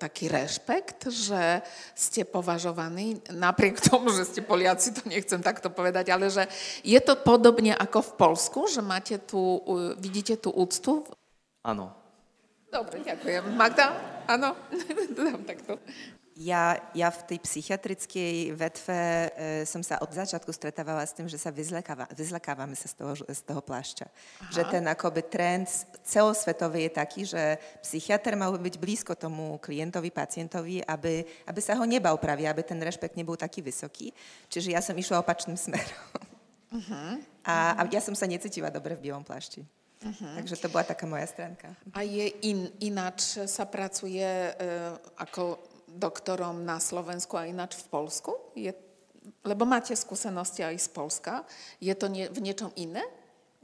[0.00, 1.60] taký rešpekt, že
[1.92, 6.48] ste považovaní, napriek tomu, že ste Poliaci, to nechcem takto povedať, ale že
[6.80, 9.60] je to podobne ako v Polsku, že máte tu,
[10.00, 11.04] vidíte tú úctu?
[11.60, 11.92] Áno.
[12.72, 13.54] Dobre, ďakujem.
[13.54, 13.92] Magda?
[14.24, 14.56] Áno?
[15.16, 15.76] Dám takto.
[16.34, 19.28] Ja, ja v tej psychiatrickej vetve e,
[19.62, 23.38] som sa od začiatku stretávala s tým, že sa vyzlekáva, vyzlekávame sa z toho, z
[23.46, 24.06] toho plášťa.
[24.10, 24.50] Aha.
[24.50, 25.70] Že ten akoby trend
[26.02, 27.42] celosvetový je taký, že
[27.86, 32.82] psychiatr mal byť blízko tomu klientovi, pacientovi, aby, aby sa ho nebal pravie, aby ten
[32.82, 34.10] rešpekt nebol taký vysoký.
[34.50, 36.02] Čiže ja som išla opačným smerom.
[36.74, 37.22] Uh-huh.
[37.46, 39.62] A, a ja som sa necítila dobre v bielom plášti.
[40.02, 40.34] Uh-huh.
[40.42, 41.70] Takže to bola taká moja stránka.
[41.94, 44.50] A je in, ináč sa pracuje e,
[45.14, 48.32] ako doktorom na Slovensku a ináč v Polsku?
[48.58, 48.74] Je,
[49.46, 51.32] lebo máte skúsenosti aj z Polska.
[51.78, 52.74] Je to nie, v niečom?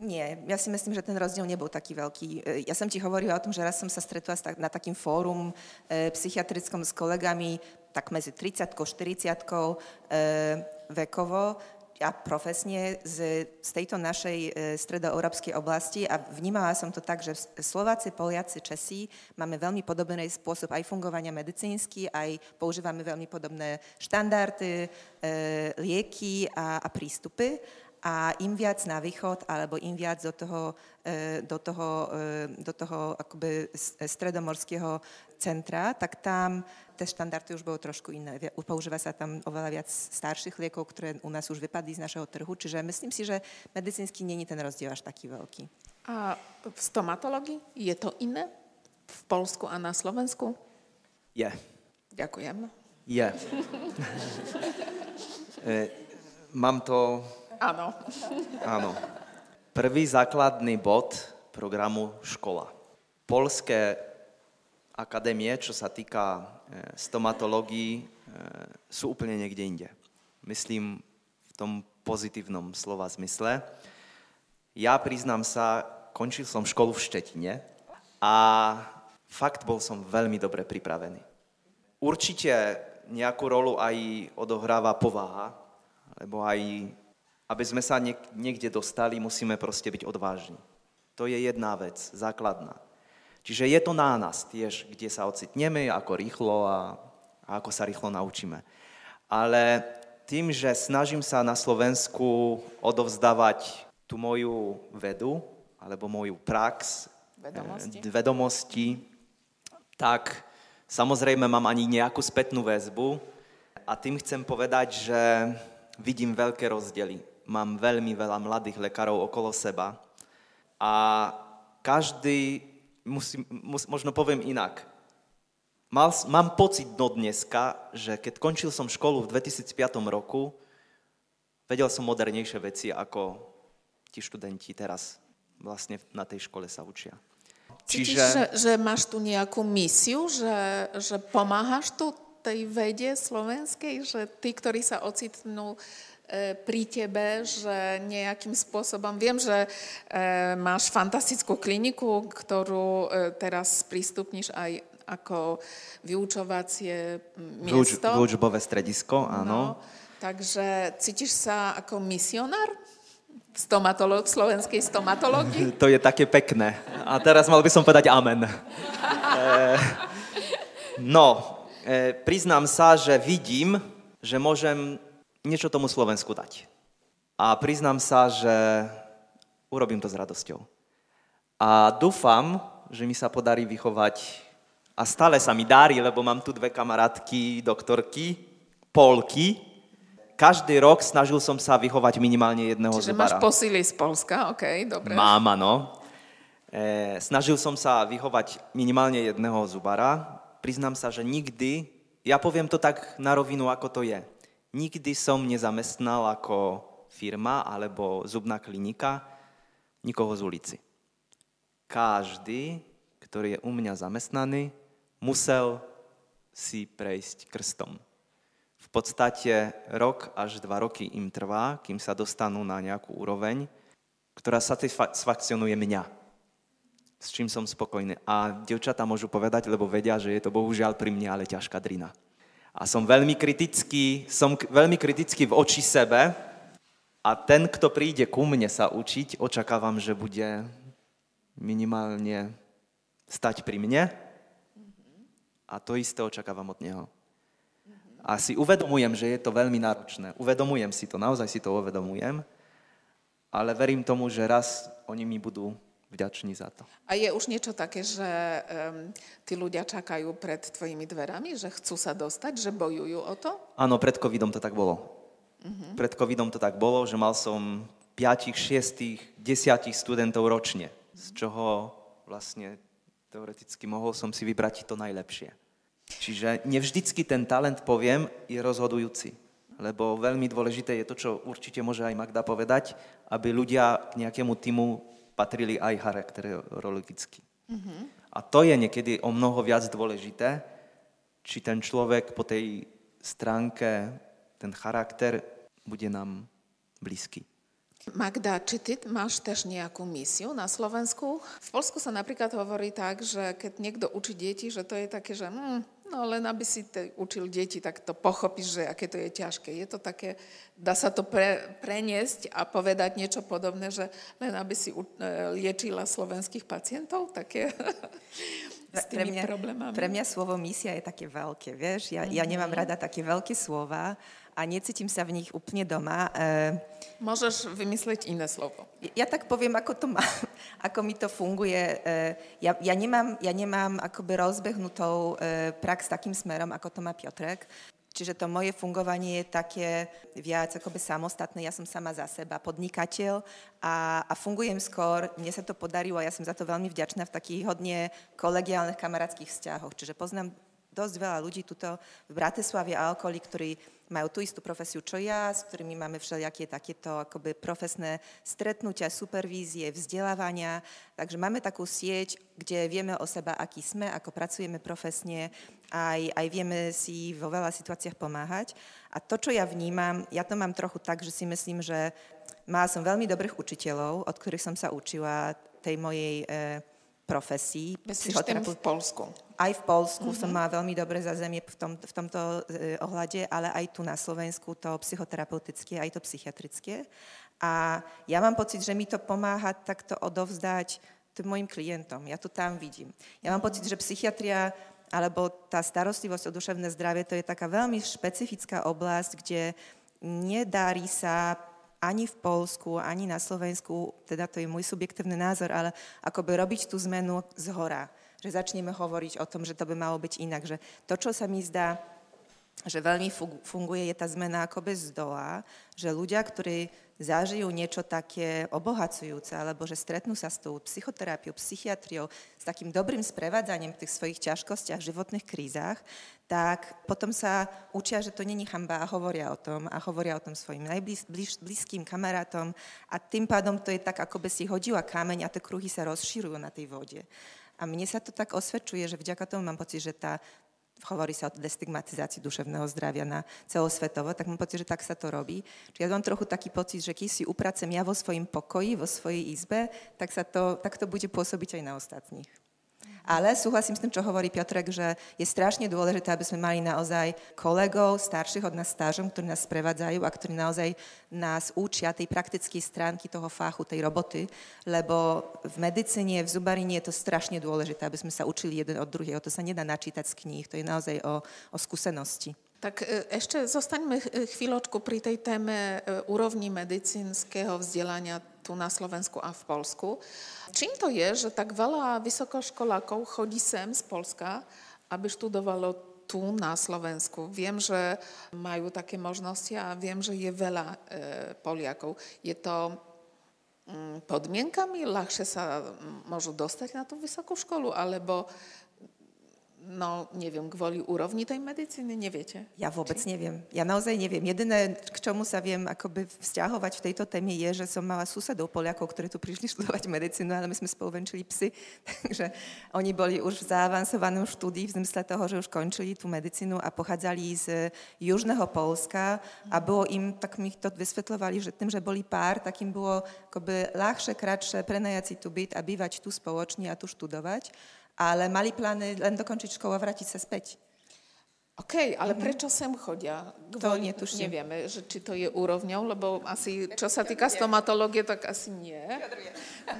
[0.00, 2.28] Nie, ja si myslím, že ten rozdiel nebol taký veľký.
[2.40, 5.52] E, ja som ti hovorila o tom, že raz som sa stretla na takým fórum
[5.92, 7.60] e, psychiatrickom s kolegami,
[7.92, 9.76] tak medzi 30 40 e,
[10.88, 11.60] vekovo,
[12.00, 17.36] a profesne z, z tejto našej e, stredoeurópskej oblasti a vnímala som to tak, že
[17.60, 19.04] Slováci, Poliaci, Česi
[19.36, 24.88] máme veľmi podobný spôsob aj fungovania medicínsky, aj používame veľmi podobné štandardy, e,
[25.76, 27.60] lieky a, a prístupy
[28.02, 32.72] a im viac na východ, alebo im viac do toho, e, do toho, e, do
[32.72, 33.68] toho akoby
[34.06, 35.00] stredomorského
[35.36, 36.64] centra, tak tam
[36.96, 38.36] tie štandardy už bolo trošku iné.
[38.60, 42.52] Používa sa tam oveľa viac starších liekov, ktoré u nás už vypadli z našeho trhu,
[42.52, 43.40] čiže myslím si, že
[43.72, 45.64] medicínsky není ten rozdiel až taký veľký.
[46.12, 48.48] A v stomatológii je to iné
[49.08, 50.52] v Polsku a na Slovensku?
[51.32, 51.48] Je.
[52.12, 52.68] Ďakujem.
[53.08, 53.28] Je.
[55.64, 55.88] e,
[56.52, 57.24] mám to...
[57.60, 57.92] Áno.
[58.64, 58.96] Áno.
[59.76, 61.12] Prvý základný bod
[61.52, 62.72] programu škola.
[63.28, 64.00] Polské
[64.96, 68.02] akadémie, čo sa týka e, stomatológii, e,
[68.88, 69.88] sú úplne niekde inde.
[70.40, 71.04] Myslím
[71.44, 71.70] v tom
[72.00, 73.60] pozitívnom slova zmysle.
[74.72, 75.84] Ja priznám sa,
[76.16, 77.52] končil som školu v Štetine
[78.24, 78.34] a
[79.28, 81.20] fakt bol som veľmi dobre pripravený.
[82.00, 82.80] Určite
[83.12, 85.52] nejakú rolu aj odohráva povaha,
[86.16, 86.88] lebo aj
[87.50, 87.98] aby sme sa
[88.38, 90.54] niekde dostali, musíme proste byť odvážni.
[91.18, 92.78] To je jedna vec, základná.
[93.42, 96.94] Čiže je to na nás tiež, kde sa ocitneme, ako rýchlo a,
[97.42, 98.62] a ako sa rýchlo naučíme.
[99.26, 99.82] Ale
[100.30, 105.42] tým, že snažím sa na Slovensku odovzdávať tú moju vedu,
[105.82, 108.86] alebo moju prax, vedomosti, eh, vedomosti
[109.98, 110.46] tak
[110.86, 113.18] samozrejme mám ani nejakú spätnú väzbu
[113.82, 115.20] a tým chcem povedať, že
[115.98, 119.98] vidím veľké rozdiely mám veľmi veľa mladých lekárov okolo seba
[120.78, 120.92] a
[121.82, 122.62] každý,
[123.02, 124.86] musí, mus, možno poviem inak,
[125.90, 129.74] Mal, mám pocit do dneska, že keď končil som školu v 2005
[130.06, 130.54] roku,
[131.66, 133.42] vedel som modernejšie veci, ako
[134.06, 135.18] ti študenti teraz
[135.58, 137.18] vlastne na tej škole sa učia.
[137.90, 138.22] Cítiš, Čiže...
[138.22, 144.54] že, že máš tu nejakú misiu, že, že pomáhaš tu tej vede slovenskej, že tí,
[144.54, 145.74] ktorí sa ocitnú
[146.62, 149.68] pri tebe, že nejakým spôsobom, viem, že e,
[150.54, 154.78] máš fantastickú kliniku, ktorú e, teraz prístupníš aj
[155.10, 155.58] ako
[156.06, 157.18] vyučovacie
[157.66, 158.14] miesto.
[158.14, 159.42] Vyučbové stredisko, áno.
[159.42, 159.62] No,
[160.22, 162.78] takže cítiš sa ako misionár?
[163.50, 165.74] Stomatolog, slovenskej stomatológii?
[165.82, 166.78] To je také pekné.
[167.02, 168.46] A teraz mal by som povedať amen.
[171.02, 171.58] no,
[172.22, 173.82] priznám sa, že vidím,
[174.22, 175.02] že môžem
[175.44, 176.68] niečo tomu Slovensku dať.
[177.40, 178.52] A priznám sa, že
[179.72, 180.60] urobím to s radosťou.
[181.60, 182.60] A dúfam,
[182.92, 184.48] že mi sa podarí vychovať,
[185.00, 188.36] a stále sa mi darí, lebo mám tu dve kamarátky, doktorky,
[188.92, 189.56] polky.
[190.36, 193.24] Každý rok snažil som sa vychovať minimálne jedného Čiže zubara.
[193.24, 195.16] máš posily z Polska, ok, dobre.
[195.16, 195.96] Mám, áno.
[196.68, 200.40] E, snažil som sa vychovať minimálne jedného zubara.
[200.60, 201.88] Priznám sa, že nikdy,
[202.20, 204.20] ja poviem to tak na rovinu, ako to je.
[204.70, 209.26] Nikdy som nezamestnal ako firma alebo zubná klinika
[210.06, 210.76] nikoho z ulici.
[211.90, 212.78] Každý,
[213.18, 214.70] ktorý je u mňa zamestnaný,
[215.18, 215.82] musel
[216.54, 217.98] si prejsť krstom.
[218.80, 223.66] V podstate rok až dva roky im trvá, kým sa dostanú na nejakú úroveň,
[224.38, 226.06] ktorá satisfakcionuje mňa.
[227.18, 228.22] S čím som spokojný.
[228.22, 232.14] A devčatá môžu povedať, lebo vedia, že je to bohužiaľ pri mne ale ťažká drina
[232.80, 236.32] a som veľmi kritický, som veľmi kritický v oči sebe
[237.20, 240.64] a ten, kto príde ku mne sa učiť, očakávam, že bude
[241.60, 242.56] minimálne
[243.28, 244.08] stať pri mne
[245.68, 247.04] a to isté očakávam od neho.
[248.24, 250.32] A si uvedomujem, že je to veľmi náročné.
[250.40, 252.40] Uvedomujem si to, naozaj si to uvedomujem,
[253.52, 255.76] ale verím tomu, že raz oni mi budú
[256.10, 256.84] vďační za to.
[257.06, 259.14] A je už niečo také, že um,
[259.46, 263.54] tí ľudia čakajú pred tvojimi dverami, že chcú sa dostať, že bojujú o to?
[263.78, 264.98] Áno, pred covidom to tak bolo.
[265.62, 265.94] Uh-huh.
[265.94, 267.86] Pred covidom to tak bolo, že mal som
[268.18, 271.94] 5, 6, 10 študentov ročne, z čoho
[272.26, 272.76] vlastne
[273.30, 275.54] teoreticky mohol som si vybrať to najlepšie.
[276.10, 279.30] Čiže nevždycky ten talent, poviem, je rozhodujúci.
[279.80, 282.92] Lebo veľmi dôležité je to, čo určite môže aj Magda povedať,
[283.32, 285.09] aby ľudia k nejakému týmu
[285.40, 287.40] patrili aj charakterologicky.
[287.72, 288.00] Mm-hmm.
[288.36, 290.60] A to je niekedy o mnoho viac dôležité,
[291.40, 292.84] či ten človek po tej
[293.24, 294.12] stránke,
[294.60, 295.40] ten charakter
[295.88, 296.44] bude nám
[297.00, 297.48] blízky.
[298.16, 301.40] Magda, či ty máš tež nejakú misiu na Slovensku?
[301.40, 305.36] V Polsku sa napríklad hovorí tak, že keď niekto učí deti, že to je také,
[305.36, 309.16] že hm, no len aby si te, učil deti, tak to pochopíš, že aké to
[309.16, 309.70] je ťažké.
[309.70, 310.34] Je to také,
[310.74, 314.10] dá sa to pre, preniesť a povedať niečo podobné, že
[314.42, 317.70] len aby si u, e, liečila slovenských pacientov, také
[318.90, 319.94] s tými pre mňa, problémami.
[319.94, 322.10] Pre mňa slovo misia je také veľké, vieš?
[322.10, 324.18] Ja, ja nemám rada také veľké slova
[324.54, 326.28] a necítim sa v nich úplne doma.
[326.34, 326.74] E,
[327.22, 328.90] Môžeš vymyslieť iné slovo.
[328.98, 330.24] Ja, ja tak poviem, ako, to má,
[330.86, 332.02] ako mi to funguje.
[332.02, 332.18] E,
[332.58, 337.70] ja, ja, nemám, ja nemám akoby rozbehnutou e, prax takým smerom, ako to má Piotrek.
[338.10, 339.88] Čiže to moje fungovanie je také
[340.34, 341.62] viac akoby samostatné.
[341.62, 343.38] Ja som sama za seba podnikateľ
[343.78, 345.30] a, a fungujem skôr.
[345.38, 348.98] Mne sa to podarilo a ja som za to veľmi vďačná v takých hodne kolegiálnych
[348.98, 349.94] kamarátskych vzťahoch.
[349.94, 350.50] Čiže poznám
[350.90, 353.70] dosť veľa ľudí tuto v Bratislave a okolí, ktorí
[354.10, 359.86] majú tú istú profesiu, čo ja, s ktorými máme všelijaké takéto akoby profesné stretnutia, supervízie,
[359.94, 360.82] vzdelávania.
[361.14, 365.54] Takže máme takú sieť, kde vieme o seba, aký sme, ako pracujeme profesne,
[365.94, 368.74] aj, aj vieme si vo veľa situáciách pomáhať.
[369.14, 372.10] A to, čo ja vnímam, ja to mám trochu tak, že si myslím, že
[372.66, 376.82] mala som veľmi dobrých učiteľov, od ktorých som sa učila tej mojej e,
[377.30, 377.94] profesii.
[378.02, 379.30] Myslíš tým v Polsku?
[379.60, 380.40] Aj v Polsku uh-huh.
[380.40, 384.16] som mala veľmi dobré zazemie v, tom, v tomto e, ohľade, ale aj tu na
[384.16, 387.04] Slovensku to psychoterapeutické, aj to psychiatrické.
[387.60, 390.96] A ja mám pocit, že mi to pomáha takto odovzdať
[391.36, 392.24] tým mojim klientom.
[392.24, 393.12] Ja to tam vidím.
[393.44, 394.72] Ja mám pocit, že psychiatria
[395.12, 399.74] alebo tá starostlivosť o duševné zdravie, to je taká veľmi špecifická oblasť, kde
[400.22, 401.58] nedarí sa
[402.00, 405.92] ani v Polsku, ani na Slovensku, teda to je môj subjektívny názor, ale
[406.24, 408.08] akoby robiť tú zmenu z hora.
[408.40, 410.64] Že začneme hovoriť o tom, že to by malo byť inak.
[410.64, 412.00] Že to, čo sa mi zdá,
[412.88, 413.28] že veľmi
[413.60, 415.60] funguje, je tá zmena ako bez dola,
[415.92, 416.88] že ľudia, ktorí
[417.20, 423.20] zažijú niečo také obohacujúce, alebo že stretnú sa s tou psychoterapiou, psychiatriou, s takým dobrým
[423.20, 426.00] sprevádzaním v tých svojich ťažkostiach, životných krízach,
[426.48, 430.42] tak potom sa učia, že to není chamba a hovoria o tom a hovoria o
[430.42, 432.72] tom svojim najblízkým kamarátom
[433.12, 436.08] a tým pádom to je tak, ako by si hodila kameň a tie kruhy sa
[436.08, 437.20] rozširujú na tej vode.
[437.80, 440.36] A mne sa to tak osvedčuje, že vďaka tomu mám pocit, že tá
[441.08, 445.32] hovorí sa o destigmatizácii duševného zdravia na celosvetovo, tak mám pocit, že tak sa to
[445.32, 445.64] robí.
[445.96, 449.08] Čiže ja mám trochu taký pocit, že keď si upracem ja vo svojom pokoji, vo
[449.08, 449.88] svojej izbe,
[450.20, 452.50] tak, to, tak to bude pôsobiť aj na ostatných.
[453.30, 457.30] Ale súhlasím s tým, čo hovorí Piotrek, že je strašne dôležité, aby sme mali naozaj
[457.54, 460.98] kolegov, starších od nás stážom, ktorí nás sprevádzajú a ktorí naozaj
[461.30, 464.50] nás učia tej praktickej stránky toho fáchu, tej roboty,
[464.82, 469.06] lebo v medicíne, v zubarine je to strašne dôležité, aby sme sa učili jeden od
[469.06, 469.38] druhého.
[469.38, 471.38] To sa nedá načítať z kníh, to je naozaj o,
[471.70, 472.58] o skúsenosti.
[472.82, 474.18] Tak e, ešte zostaňme
[474.50, 480.08] chvíľočku pri tej téme e, úrovni medicínskeho vzdelania tu na Slovensku a v Polsku.
[480.70, 484.62] Čím to je, že tak veľa vysokoškolákov chodí sem z Polska,
[485.10, 487.50] aby študovalo tu na Slovensku.
[487.50, 488.14] Viem, že
[488.54, 490.96] majú také možnosti a viem, že je veľa e,
[491.58, 492.14] Poliakov.
[492.46, 492.94] Je to
[493.90, 495.02] mm, podmienkami?
[495.10, 495.82] Ľahšie sa
[496.30, 497.90] môžu dostať na tú vysokú školu?
[497.90, 498.46] Alebo
[499.80, 502.68] No, neviem, kvôli úrovni tej medicíny, neviete?
[502.76, 503.32] Ja vôbec Či?
[503.32, 503.64] neviem.
[503.72, 504.44] Ja naozaj neviem.
[504.44, 508.68] Jediné, k čomu sa viem akoby vzťahovať v tejto téme je, že som mala susedov
[508.68, 511.72] Poliakov, ktorí tu prišli študovať medicínu, ale my sme spolu venčili psy,
[512.28, 512.52] takže
[512.92, 516.92] oni boli už v zaavansovanom štúdii v zmysle toho, že už končili tú medicínu a
[516.92, 517.88] pochádzali z
[518.20, 519.40] južného Polska
[519.72, 523.24] a bolo im, tak mi to vysvetľovali, že tým, že boli pár, tak im bolo
[523.48, 527.72] akoby ľahšie, kratšie prenajať si tu byt a bývať tu spoločne a tu študovať
[528.20, 530.76] ale mali plány len dokončiť školu a vrátiť sa späť.
[531.80, 532.44] OK, ale mm-hmm.
[532.44, 533.56] prečo sem chodia?
[533.72, 534.52] Kvôli, to netuším.
[534.52, 539.00] Nevieme, že či to je úrovňou, lebo asi, čo sa týka stomatológie, tak asi nie.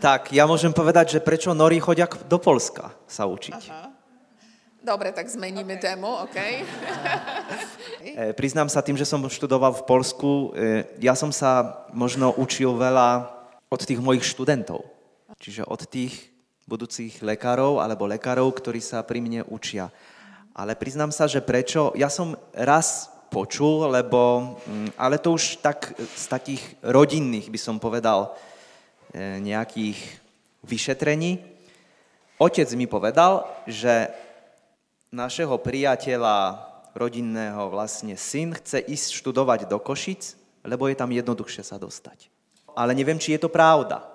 [0.04, 3.62] Tak, ja môžem povedať, že prečo Nori chodia do Polska sa učiť.
[3.72, 3.96] Aha.
[4.80, 5.84] Dobre, tak zmeníme okay.
[5.92, 6.36] tému, OK?
[8.00, 12.76] e, priznám sa tým, že som študoval v Polsku, e, ja som sa možno učil
[12.76, 13.28] veľa
[13.68, 14.84] od tých mojich študentov.
[15.36, 16.29] Čiže od tých,
[16.70, 19.90] budúcich lekárov alebo lekárov, ktorí sa pri mne učia.
[20.54, 25.94] Ale priznám sa, že prečo, ja som raz počul, lebo, mm, ale to už tak
[25.98, 28.34] z takých rodinných, by som povedal,
[29.14, 29.98] e, nejakých
[30.66, 31.38] vyšetrení.
[32.38, 34.10] Otec mi povedal, že
[35.14, 40.34] našeho priateľa rodinného vlastne syn chce ísť študovať do Košic,
[40.66, 42.26] lebo je tam jednoduchšie sa dostať.
[42.74, 44.09] Ale neviem, či je to pravda.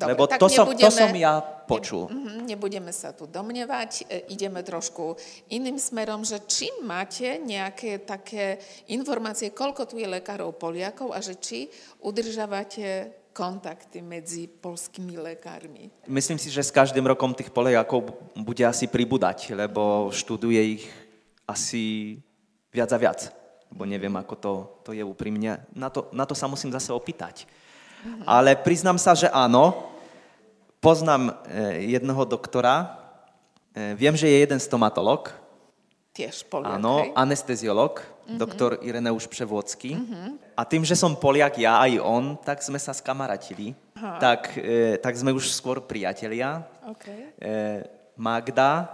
[0.00, 2.08] Dobre, Lebo to, som, to som ja počul.
[2.08, 5.12] Ne, mhm, nebudeme sa tu domnievať, e, ideme trošku
[5.52, 8.56] iným smerom, že či máte nejaké také
[8.88, 11.68] informácie, koľko tu je lekárov Poliakov a že či
[12.00, 15.92] udržávate kontakty medzi polskými lekármi?
[16.08, 18.08] Myslím si, že s každým rokom tých Poliakov
[18.40, 20.84] bude asi pribúdať, lebo študuje ich
[21.44, 22.16] asi
[22.72, 23.20] viac a viac.
[23.68, 25.62] Bo neviem, ako to, to je úprimne.
[25.76, 27.44] Na to, na to sa musím zase opýtať.
[28.00, 28.24] Mm-hmm.
[28.26, 29.89] Ale priznám sa, že áno,
[30.80, 32.96] Poznám e, jednoho doktora,
[33.76, 35.28] e, viem, že je jeden stomatolog.
[36.16, 37.12] Tiež Poliak, Áno, hej?
[37.12, 38.38] anesteziolog, mm-hmm.
[38.40, 40.00] doktor Ireneusz Převodský.
[40.00, 40.28] Mm-hmm.
[40.56, 43.76] A tým, že som Poliak, ja aj on, tak sme sa skamaratili.
[44.00, 46.64] Tak, e, tak sme už skôr priatelia.
[46.96, 47.28] Okay.
[47.36, 47.84] E,
[48.16, 48.88] Magda,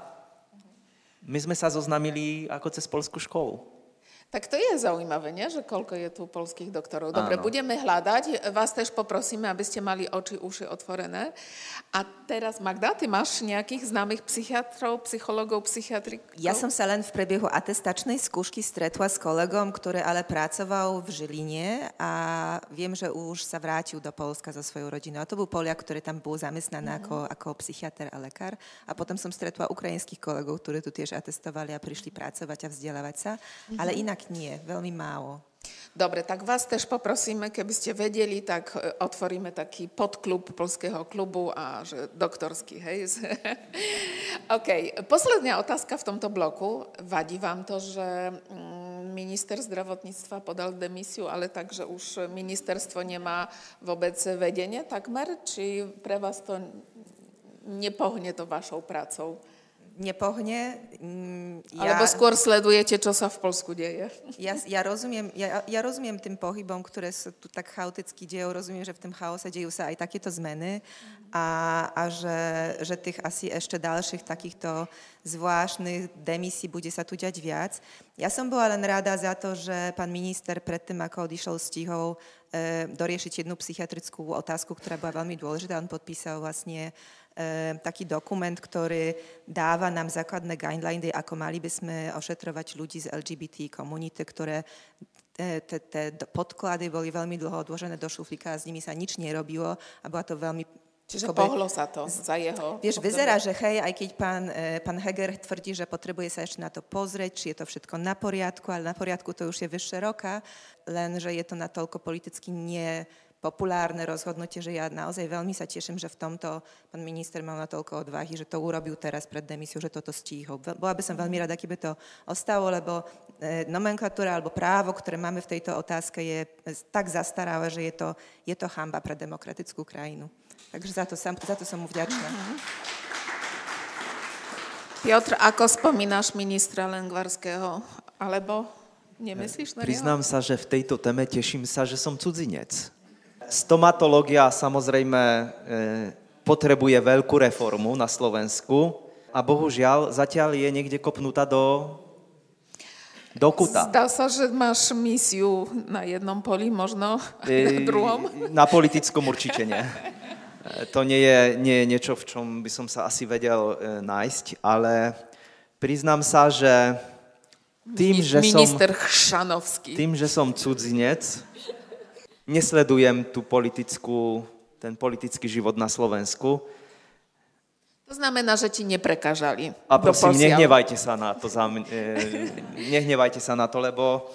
[1.23, 3.63] my sme sa zoznamili ako cez polskú školu.
[4.27, 5.47] Tak to je zaujímavé, nie?
[5.47, 7.15] že koľko je tu polských doktorov.
[7.15, 7.47] Dobre, Áno.
[7.47, 8.51] budeme hľadať.
[8.51, 11.31] Vás tež poprosíme, aby ste mali oči, uši otvorené.
[11.95, 16.35] A teraz, Magda, ty máš nejakých známych psychiatrov, psychologov, psychiatrikov?
[16.37, 21.09] Ja som sa len v priebehu atestačnej skúšky stretla s kolegom, ktorý ale pracoval v
[21.17, 22.13] Žiline a
[22.75, 25.23] viem, že už sa vrátil do Polska so svojou rodinou.
[25.23, 27.07] A to bol Poliak, ktorý tam bol zamestnaný mm-hmm.
[27.07, 28.59] ako, ako psychiatr a lekár.
[28.85, 33.17] A potom som stretla ukrajinských kolegov, ktorí tu tiež atestovali a prišli pracovať a vzdelávať
[33.17, 33.33] sa.
[33.39, 33.79] Mm-hmm.
[33.81, 35.45] Ale inak inak nie, veľmi málo.
[35.97, 41.53] Dobre, tak vás tež poprosíme, keby ste vedeli, tak e, otvoríme taký podklub Polského klubu
[41.57, 43.09] a že doktorský, hej?
[44.57, 46.85] OK, posledná otázka v tomto bloku.
[47.01, 53.49] Vadí vám to, že mm, minister zdravotníctva podal demisiu, ale tak, že už ministerstvo nemá
[53.81, 55.41] vôbec vedenie takmer?
[55.49, 56.61] Či pre vás to
[57.65, 59.41] nepohne to vašou prácou?
[59.97, 60.77] Nepohne.
[61.01, 64.13] Mm, ja, Alebo skôr sledujete, čo sa v Polsku deje.
[64.37, 68.53] Ja, ja, rozumiem, ja, ja rozumiem tým pohybom, ktoré sa tu tak chaoticky dejú.
[68.53, 70.85] Rozumiem, že v tom chaose dejú sa aj takéto zmeny
[71.33, 71.47] a,
[71.97, 72.39] a že,
[72.85, 74.87] že tých asi ešte ďalších takýchto
[75.27, 77.73] zvláštnych demisí bude sa tu ďať viac.
[78.15, 82.15] Ja som bola len rada za to, že pán minister predtým, ako odišiel, stihol
[82.55, 85.77] e, doriešiť jednu psychiatrickú otázku, ktorá bola veľmi dôležitá.
[85.77, 86.95] On podpísal vlastne
[87.37, 89.13] Ehm, taký dokument, ktorý
[89.45, 94.65] dáva nám základné guideliny, ako mali by sme ošetrovať ľudí z LGBT komunity, ktoré
[95.37, 100.07] tie podklady boli veľmi dlho odložené do šuflíka a s nimi sa nič nerobilo a
[100.09, 100.65] bola to veľmi
[101.07, 102.83] Čiže Kobe, pohlo sa to za jeho...
[102.83, 103.15] Vieš, obdobie.
[103.15, 106.67] vyzerá, že hej, aj keď pán, e, pán Heger tvrdí, že potrebuje sa ešte na
[106.67, 110.03] to pozrieť, či je to všetko na poriadku, ale na poriadku to už je vyššie
[110.03, 110.43] roka,
[110.83, 113.07] len že je to natoľko politicky nie,
[113.47, 116.59] populárne rozhodnutie, že ja naozaj veľmi sa teším, že v tomto
[116.91, 120.59] pán minister mal na toľko odvahy, že to urobil teraz pred demisiou, že toto stíhol.
[120.59, 121.95] Bola by som veľmi rada, keby to
[122.27, 123.07] ostalo, lebo
[123.39, 126.43] e, nomenklatúra alebo právo, ktoré máme v tejto otázke, je
[126.91, 128.09] tak zastaralé, že je to,
[128.43, 130.27] je to chamba pre demokratickú krajinu.
[130.75, 132.29] Takže za to, sam, za to som mu vďačná.
[135.07, 137.79] Piotr, ako spomínaš ministra Lengvarského?
[138.19, 138.67] Alebo
[139.21, 142.96] nemyslíš na Priznám sa, že v tejto téme teším sa, že som cudzinec.
[143.47, 145.45] Stomatológia samozrejme e,
[146.47, 151.99] potrebuje veľkú reformu na Slovensku a bohužiaľ zatiaľ je niekde kopnutá do,
[153.35, 153.87] do kuta.
[153.91, 158.21] Zdá sa, že máš misiu na jednom poli, možno e, na druhom.
[158.51, 159.83] Na politickom určite nie.
[160.91, 164.59] To nie je, nie je niečo, v čom by som sa asi vedel e, nájsť,
[164.59, 165.15] ale
[165.79, 166.99] priznám sa, že
[167.95, 169.95] tým, že Minister som, Chšanovský.
[169.95, 171.47] Tým, že som cudzinec,
[172.47, 174.47] nesledujem tú politickú,
[174.79, 176.63] ten politický život na Slovensku.
[178.07, 179.75] To znamená, že ti neprekážali.
[179.91, 182.47] A prosím, nehnevajte sa na to, za, e,
[182.79, 184.31] nehnevajte sa na to, lebo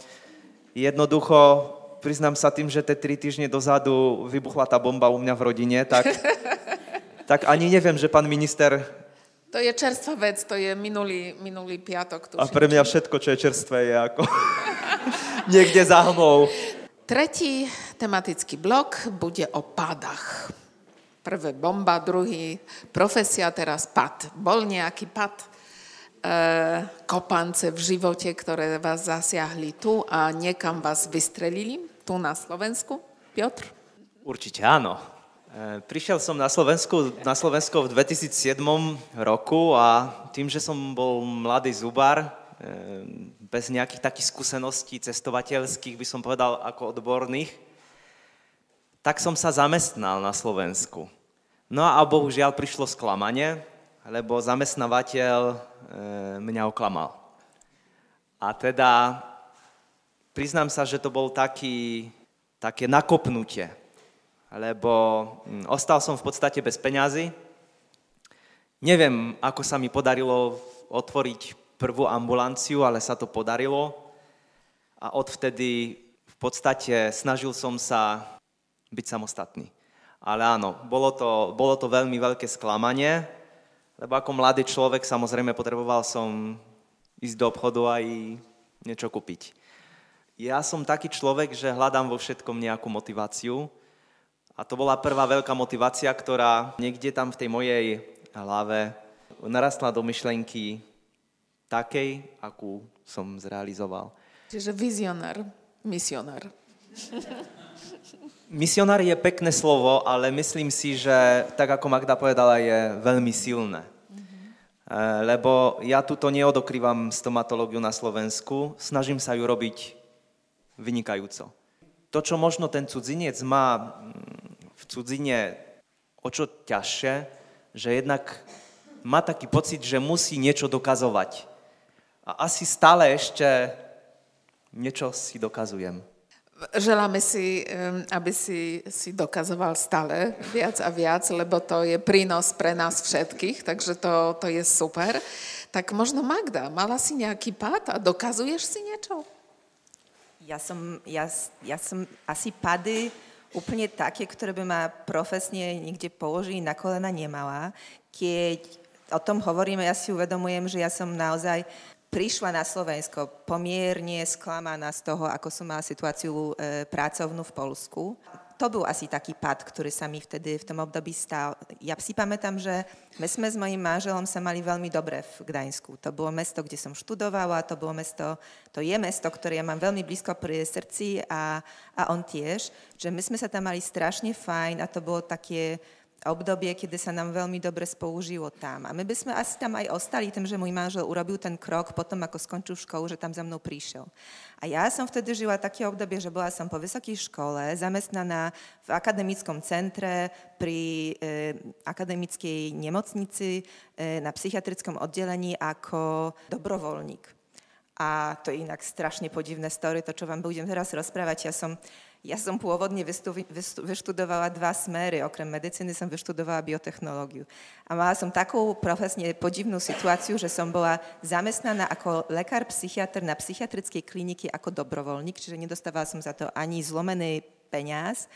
[0.75, 1.71] jednoducho,
[2.03, 5.79] priznám sa tým, že tie tri týždne dozadu vybuchla tá bomba u mňa v rodine,
[5.87, 6.03] tak,
[7.31, 8.83] tak ani neviem, že pán minister...
[9.55, 12.27] To je čerstvá vec, to je minulý, minulý piatok.
[12.27, 12.43] Tuším.
[12.43, 14.23] A pre mňa všetko, čo je čerstvé, je ako
[15.55, 16.47] niekde za hmou.
[17.03, 17.67] Tretí
[18.01, 20.49] tematický blok bude o pádach.
[21.21, 22.57] Prvé bomba, druhý
[22.89, 24.33] profesia, teraz pad.
[24.33, 25.45] Bol nejaký pad, e,
[27.05, 32.97] kopance v živote, ktoré vás zasiahli tu a niekam vás vystrelili, tu na Slovensku?
[33.37, 33.69] Piotr?
[34.25, 34.97] Určite áno.
[35.53, 38.57] E, prišiel som na Slovensku, na Slovensko v 2007
[39.13, 46.05] roku a tým, že som bol mladý zubar, Ehm, bez nejakých takých skúseností cestovateľských, by
[46.05, 47.49] som povedal, ako odborných,
[49.01, 51.09] tak som sa zamestnal na Slovensku.
[51.65, 53.57] No a bohužiaľ prišlo sklamanie,
[54.05, 55.57] lebo zamestnávateľ ehm,
[56.45, 57.17] mňa oklamal.
[58.37, 59.21] A teda
[60.37, 62.09] priznám sa, že to bol taký,
[62.61, 63.73] také nakopnutie,
[64.53, 64.93] lebo
[65.49, 67.33] hm, ostal som v podstate bez peňazí.
[68.81, 70.61] Neviem, ako sa mi podarilo
[70.93, 73.97] otvoriť prvú ambulanciu, ale sa to podarilo.
[75.01, 78.21] A odvtedy v podstate snažil som sa
[78.91, 79.71] byť samostatný.
[80.21, 83.25] Ale áno, bolo to, bolo to veľmi veľké sklamanie,
[83.97, 86.59] lebo ako mladý človek samozrejme potreboval som
[87.17, 87.95] ísť do obchodu a
[88.85, 89.57] niečo kúpiť.
[90.37, 93.69] Ja som taký človek, že hľadám vo všetkom nejakú motiváciu.
[94.57, 97.85] A to bola prvá veľká motivácia, ktorá niekde tam v tej mojej
[98.33, 98.93] hlave
[99.41, 100.81] narastla do myšlenky
[101.69, 104.13] takej, akú som zrealizoval.
[104.49, 105.45] Čiže vizionár,
[105.85, 106.49] misionár.
[108.51, 113.87] Misionár je pekné slovo, ale myslím si, že tak ako Magda povedala, je veľmi silné.
[113.87, 114.43] Mm-hmm.
[115.23, 119.95] Lebo ja tuto neodokrývam stomatológiu na Slovensku, snažím sa ju robiť
[120.75, 121.47] vynikajúco.
[122.11, 125.55] To, čo možno ten cudzinec má mm, v cudzine
[126.19, 127.13] o čo ťažšie,
[127.71, 128.35] že jednak
[128.99, 131.47] má taký pocit, že musí niečo dokazovať
[132.27, 133.71] a asi stále ešte
[134.75, 136.10] niečo si dokazujem.
[136.69, 137.65] Želáme si,
[138.13, 143.65] aby si, si dokazoval stále viac a viac, lebo to je prínos pre nás všetkých,
[143.65, 145.17] takže to, to je super.
[145.73, 149.25] Tak možno Magda, mala si nejaký pád a dokazuješ si niečo?
[150.45, 151.25] Ja som, ja,
[151.65, 153.09] ja som asi pady
[153.57, 157.73] úplne také, ktoré by ma profesne niekde položili na kolena nemala.
[158.13, 158.81] Keď
[159.11, 161.65] o tom hovoríme, ja si uvedomujem, že ja som naozaj
[162.11, 168.19] prišla na Slovensko pomierne sklamaná z toho, ako som mala situáciu e, pracovnú v Polsku
[168.61, 171.57] to bol asi taký pad, ktorý sa mi vtedy v tom období stal.
[171.81, 172.85] Ja si pamätám, že
[173.17, 175.97] my sme s mojím manželom sa mali veľmi dobre v Gdaňsku.
[175.97, 178.37] To bolo mesto, kde som študovala, to bolo mesto,
[178.69, 181.57] to je mesto, ktoré ja mám veľmi blízko pri srdci a,
[181.97, 182.69] a on tiež.
[183.01, 185.81] Že my sme sa tam mali strašne fajn a to bolo také,
[186.21, 188.85] obdobie, kedy sa nám veľmi dobre spolužilo tam.
[188.85, 191.97] A my by sme asi tam aj ostali tým, že môj manžel urobil ten krok
[191.97, 194.05] potom, ako skončil školu, že tam za mnou prišiel.
[194.61, 198.53] A ja som vtedy žila také obdobie, že bola som po vysokej škole, zamestnaná
[198.85, 200.29] v akademickom centre
[200.61, 201.57] pri e,
[201.89, 203.65] akademickej nemocnici
[203.97, 207.41] e, na psychiatrickom oddelení ako dobrovoľník.
[208.01, 211.49] A to je inak strašne podivné story, to, čo vám budem teraz rozprávať.
[211.49, 211.77] Ja som
[212.21, 213.01] ja som pôvodne
[213.81, 215.25] vyštudovala dva smery.
[215.25, 217.49] Okrem medicíny som vyštudovala biotechnológiu.
[217.89, 224.05] A mala som takú profesne podivnú situáciu, že som bola zamestnaná ako lekár-psychiatr na psychiatrickej
[224.05, 227.41] kliniky ako dobrovoľník, čiže nedostávala som za to ani zlomený
[227.73, 228.29] peniaz.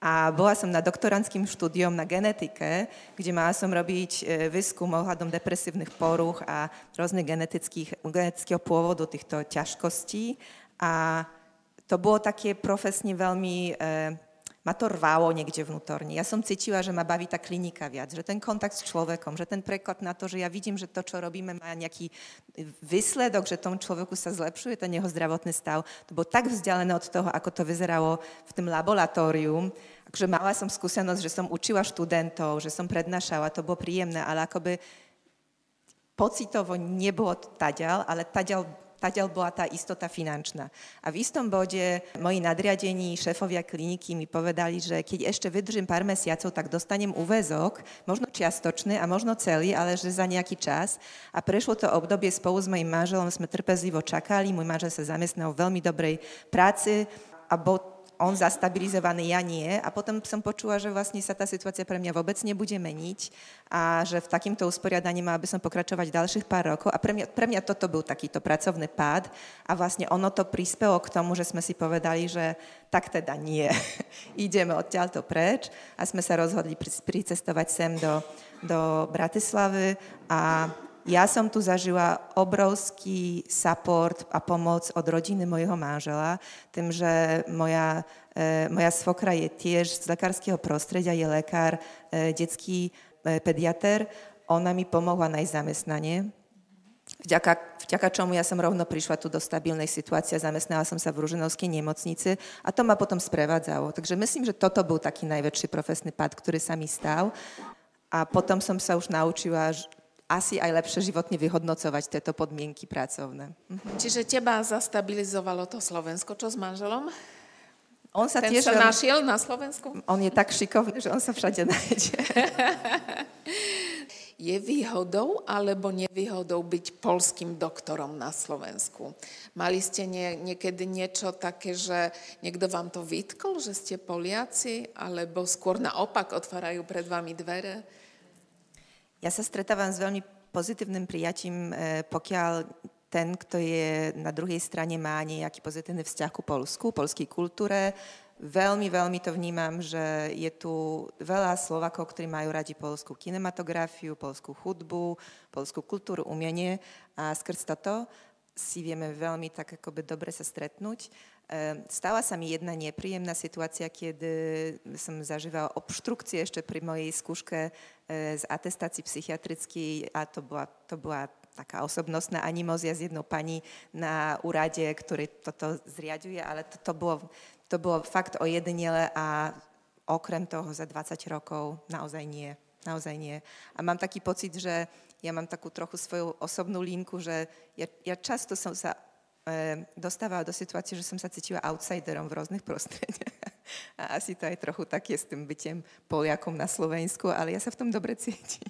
[0.00, 5.28] A bola som na doktorantským štúdiom na genetike, kde mala som robiť e, výskum ohľadom
[5.28, 10.40] depresívnych poruch a rôznych genetického pôvodu týchto ťažkostí.
[10.80, 11.24] A
[11.90, 14.14] to bolo také profesne veľmi, e,
[14.62, 16.14] ma to rvalo niekde vnútorne.
[16.14, 19.42] Ja som cítila, že ma baví tá klinika viac, že ten kontakt s človekom, že
[19.42, 22.06] ten preklad na to, že ja vidím, že to, čo robíme, má nejaký
[22.78, 25.82] výsledok, že tomu človeku sa zlepšuje ten jeho zdravotný stav.
[26.06, 29.74] To bolo tak vzdialené od toho, ako to vyzeralo v tom laboratóriu.
[30.14, 34.46] Takže mala som skúsenosť, že som učila študentov, že som prednášala, to bolo príjemné, ale
[34.46, 34.78] akoby
[36.14, 38.68] pocitovo nebolo taďal, ale taďal
[39.00, 40.68] Tadiaľ bola tá istota finančná.
[41.00, 46.04] A v istom bode moji nadriadení, šéfovia kliniky mi povedali, že keď ešte vydržím pár
[46.04, 51.00] mesiacov, tak dostanem úvezok, možno čiastočný a možno celý, ale že za nejaký čas.
[51.32, 55.56] A prešlo to obdobie spolu s mojim manželom, sme trpezlivo čakali, môj manžel sa zamestnal
[55.56, 56.20] v veľmi dobrej
[56.52, 57.08] práci
[57.50, 57.89] a bol
[58.20, 59.80] on zastabilizovaný, ja nie.
[59.80, 63.32] A potom som počula, že vlastne sa tá situácia pre mňa vôbec nebude meniť
[63.72, 66.92] a že v takýmto usporiadaní mala by som pokračovať ďalších pár rokov.
[66.92, 69.32] A pre mňa, pre mňa toto bol takýto pracovný pád
[69.64, 72.60] a vlastne ono to prispelo k tomu, že sme si povedali, že
[72.92, 73.72] tak teda nie.
[74.36, 78.20] Ideme odtiaľto preč a sme sa rozhodli pricestovať sem do,
[78.60, 79.96] do Bratislavy
[80.28, 80.68] a
[81.10, 86.38] ja som tu zažila obrovský support a pomoc od rodiny mojho manžela,
[86.70, 91.82] tým, že moja, e, moja svokra je tiež z lekárskeho prostredia, je lekár,
[92.14, 92.94] e, detský
[93.26, 94.06] e.
[94.46, 96.30] Ona mi pomohla nájsť zamestnanie,
[97.26, 97.52] vďaka,
[97.90, 101.66] vďaka čomu ja som rovno prišla tu do stabilnej situácie, zamestnala som sa v Ruženovskej
[101.66, 103.90] nemocnici a to ma potom sprevádzalo.
[103.90, 107.34] Takže myslím, že toto bol taký najväčší profesný pad, ktorý sa mi stal.
[108.10, 109.70] A potom som sa už naučila
[110.30, 113.50] asi aj lepšie životne vyhodnocovať tieto podmienky pracovné.
[113.66, 113.98] Mhm.
[113.98, 116.38] Čiže teba zastabilizovalo to Slovensko.
[116.38, 117.10] Čo s manželom?
[118.10, 120.02] On sa Ten tiež sa našiel na Slovensku?
[120.06, 122.18] On je tak šikovný, že on sa všade nájde.
[124.40, 129.14] je výhodou alebo nevýhodou byť polským doktorom na Slovensku?
[129.54, 132.10] Mali ste nie, niekedy niečo také, že
[132.42, 137.86] niekto vám to vytkol, že ste Poliaci, alebo skôr naopak otvárajú pred vami dvere?
[139.20, 142.64] Ja sa stretávam s veľmi pozitívnym prijatím, e, pokiaľ
[143.12, 147.92] ten, kto je na druhej strane, má nejaký pozitívny vzťah ku Polsku, polskej kultúre.
[148.40, 154.56] Veľmi, veľmi to vnímam, že je tu veľa Slovakov, ktorí majú radi polskú kinematografiu, polskú
[154.56, 155.20] hudbu,
[155.52, 156.80] polskú kultúru, umenie
[157.12, 158.08] a skrz toto
[158.56, 161.12] si vieme veľmi tak akoby dobre sa stretnúť.
[161.50, 164.16] Ehm, stala sa mi jedna nepríjemná situácia, keď
[164.94, 167.70] som zažívala obštrukcie ešte pri mojej skúške e,
[168.38, 171.26] z atestácií psychiatrickej a to bola, to bola
[171.58, 177.26] taká osobnostná animózia s jednou pani na úrade, ktorý toto zriaduje, ale to, to, bolo,
[177.66, 179.50] to bolo fakt ojedinele a
[180.06, 182.54] okrem toho za 20 rokov naozaj nie.
[182.86, 183.42] Naozaj nie.
[183.74, 184.86] A mám taký pocit, že
[185.18, 188.94] ja mám takú trochu svoju osobnú linku, že ja, ja často som sa
[189.48, 193.56] E, dostávala do situácie, že som sa cítila outsiderom v rôznych prostrediach.
[194.00, 195.80] A asi to aj trochu také s tým bytiem
[196.10, 198.66] Poliakom na Slovensku, ale ja sa v tom dobre cítim.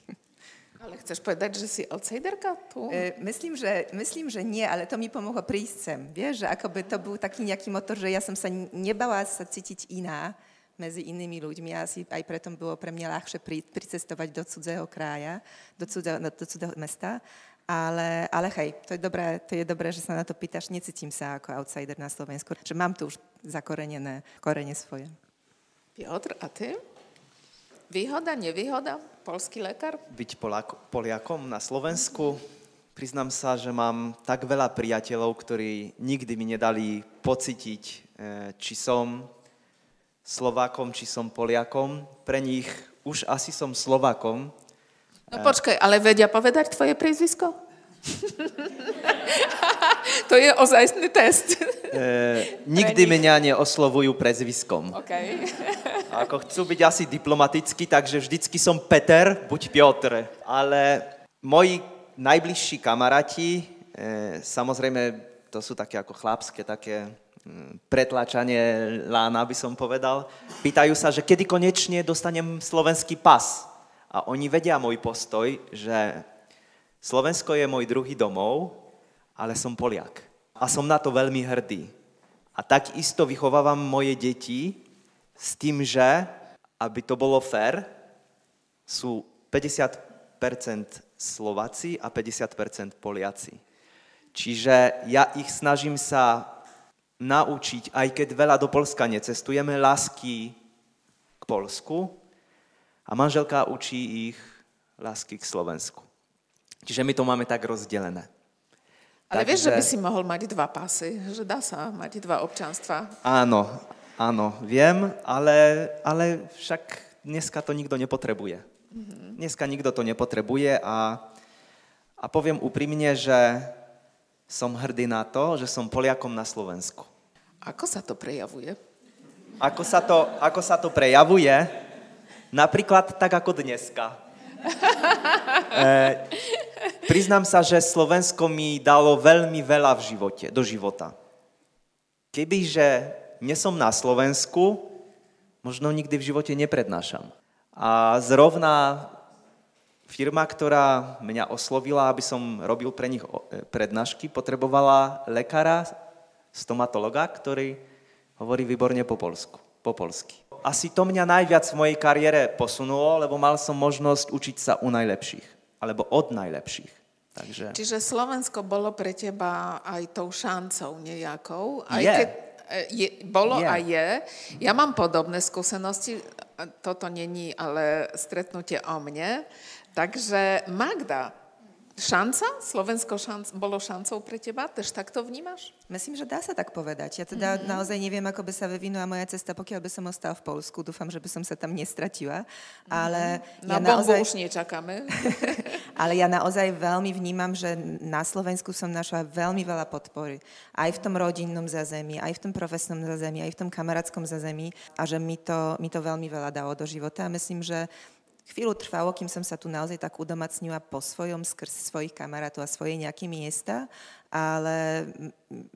[0.81, 2.89] Ale chceš povedať, že si outsiderka tu?
[2.89, 6.01] E, myslím, že, myslím, že nie, ale to mi pomohlo prísť sem.
[6.09, 9.93] Vieš, že akoby to bol taký nejaký motor, že ja som sa nebala sa cítiť
[9.93, 10.33] iná
[10.81, 11.77] medzi inými ľuďmi.
[11.77, 15.45] Asi aj preto bolo pre mňa ľahšie pri, pricestovať do cudzého krája,
[15.77, 17.21] do cudzého, do cudzého mesta.
[17.71, 20.75] Ale, ale hej, to je, dobré, to je dobré, že sa na to pýtaš.
[20.75, 23.14] Necítim sa ako outsider na Slovensku, že mám tu už
[23.47, 25.07] zakorenené korene svoje.
[25.95, 26.75] Piotr, a ty?
[27.87, 28.99] Výhoda, nevýhoda?
[29.23, 30.03] Polský lekár?
[30.18, 30.35] Byť
[30.91, 32.43] Poliakom na Slovensku,
[32.99, 37.95] priznám sa, že mám tak veľa priateľov, ktorí nikdy mi nedali pocítiť, e,
[38.59, 39.31] či som
[40.27, 42.03] Slovákom, či som Poliakom.
[42.27, 42.66] Pre nich
[43.07, 44.51] už asi som Slovákom.
[45.31, 47.55] No počkaj, ale vedia povedať tvoje prízvisko?
[50.31, 51.57] to je ozajstný test.
[51.91, 54.95] E, nikdy mňa neoslovujú prezviskom.
[55.03, 55.43] Okay.
[56.14, 60.22] Ako chcú byť asi diplomaticky, takže vždycky som Peter, buď Piotr.
[60.47, 61.03] Ale
[61.43, 61.83] moji
[62.14, 65.18] najbližší kamaráti, e, samozrejme,
[65.51, 67.11] to sú také ako chlapské, také
[67.43, 68.62] mm, pretlačanie
[69.11, 70.31] lána, by som povedal.
[70.62, 73.66] Pýtajú sa, že kedy konečne dostanem slovenský pas.
[74.11, 76.27] A oni vedia môj postoj, že
[76.99, 78.75] Slovensko je môj druhý domov,
[79.39, 80.27] ale som Poliak.
[80.59, 81.87] A som na to veľmi hrdý.
[82.53, 84.83] A takisto vychovávam moje deti
[85.33, 86.27] s tým, že,
[86.77, 87.87] aby to bolo fér,
[88.85, 93.55] sú 50% Slováci a 50% Poliaci.
[94.35, 96.51] Čiže ja ich snažím sa
[97.23, 100.53] naučiť, aj keď veľa do Polska necestujeme, lásky
[101.39, 102.20] k Polsku
[103.11, 104.39] a manželka učí ich
[104.95, 106.07] lásky k Slovensku.
[106.87, 108.31] Čiže my to máme tak rozdelené.
[109.27, 109.51] Ale Takže...
[109.51, 113.11] vieš, že by si mohol mať dva pasy, že dá sa mať dva občanstva.
[113.27, 113.67] Áno,
[114.15, 116.83] áno, viem, ale, ale však
[117.27, 118.63] dneska to nikto nepotrebuje.
[119.39, 121.23] Dneska nikto to nepotrebuje a,
[122.19, 123.63] a poviem úprimne, že
[124.51, 127.07] som hrdý na to, že som Poliakom na Slovensku.
[127.63, 128.75] Ako sa to prejavuje?
[129.63, 131.55] Ako sa to, ako sa to prejavuje?
[132.51, 134.18] Napríklad tak ako dneska.
[135.70, 136.18] E,
[137.07, 141.14] priznám sa, že Slovensko mi dalo veľmi veľa v živote, do života.
[142.34, 144.82] Kebyže nie som na Slovensku,
[145.62, 147.24] možno nikdy v živote neprednášam.
[147.72, 149.09] A zrovna
[150.11, 155.86] firma, ktorá mňa oslovila, aby som robil pre nich e, prednášky, potrebovala lekára,
[156.51, 157.78] stomatologa, ktorý
[158.42, 160.34] hovorí výborne po, polsku, po polsky.
[160.61, 164.89] Asi to mňa najviac v mojej kariére posunulo, lebo mal som možnosť učiť sa u
[164.93, 165.47] najlepších,
[165.81, 166.93] alebo od najlepších.
[167.31, 167.67] Takže...
[167.73, 172.13] Čiže Slovensko bolo pre teba aj tou šancou nejakou, aj je.
[172.13, 173.67] keď e, je, bolo je.
[173.71, 174.07] a je.
[174.59, 176.19] Ja mám podobné skúsenosti
[176.81, 179.49] toto není ale stretnutie o mne.
[179.97, 181.35] Takže Magda,
[182.01, 182.64] šanca?
[182.64, 184.66] Slovensko šanc, bolo šancou pre teba?
[184.66, 185.76] Tež tak to vnímaš?
[185.92, 187.20] Myslím, že dá sa tak povedať.
[187.20, 187.68] Ja teda mm-hmm.
[187.68, 190.80] naozaj neviem, ako by sa vyvinula moja cesta, pokiaľ by som ostala v Polsku.
[190.80, 192.48] Dúfam, že by som sa tam nestratila.
[192.88, 193.68] Ale mm-hmm.
[193.68, 194.18] Na ja naozaj...
[194.24, 195.05] už nečakáme.
[196.03, 200.40] ale ja naozaj veľmi vnímam, že na Slovensku som našla veľmi veľa podpory.
[200.72, 204.72] Aj v tom rodinnom zazemí, aj v tom profesnom zazemí, aj v tom kamarátskom zazemí.
[204.96, 207.28] A že mi to, mi to veľmi veľa dalo do života.
[207.28, 207.84] A myslím, že
[208.49, 212.70] Chvíľu trvalo, kým som sa tu naozaj tak udomacnila po svojom, skrz svojich kamarátov a
[212.70, 213.86] svoje nejaké miesta,
[214.30, 215.11] ale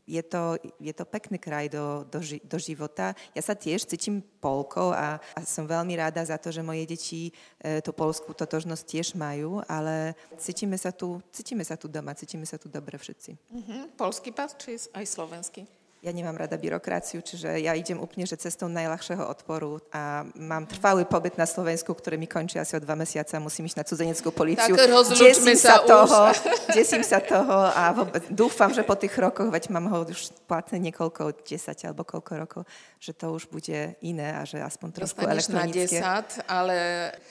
[0.06, 3.12] je to, je to pekný kraj do, do, do života.
[3.34, 7.34] Ja sa tiež cítim Polkou a, a som veľmi rada za to, že moje deti
[7.58, 12.46] e, tú polskú totožnosť tiež majú, ale cítime sa tu, cítime sa tu doma, cítime
[12.46, 13.30] sa tu dobre všetci.
[13.34, 13.82] Mm-hmm.
[13.98, 15.66] Polský pas či aj slovenský?
[16.04, 21.08] Ja nemám rada byrokraciu, čiže ja idem úplne že cestou najľahšieho odporu a mám trvalý
[21.08, 24.76] pobyt na Slovensku, ktorý mi končí asi o dva mesiace, musím ísť na cudzeneckú policiu.
[24.76, 26.28] Tak desím sa, toho,
[26.76, 30.76] desím sa toho a vôbec, dúfam, že po tých rokoch, veď mám ho už platné
[30.92, 32.62] niekoľko, 10 alebo koľko rokov,
[33.00, 36.04] že to už bude iné a že aspoň trošku Dostaneš elektronické.
[36.04, 36.76] na 10, ale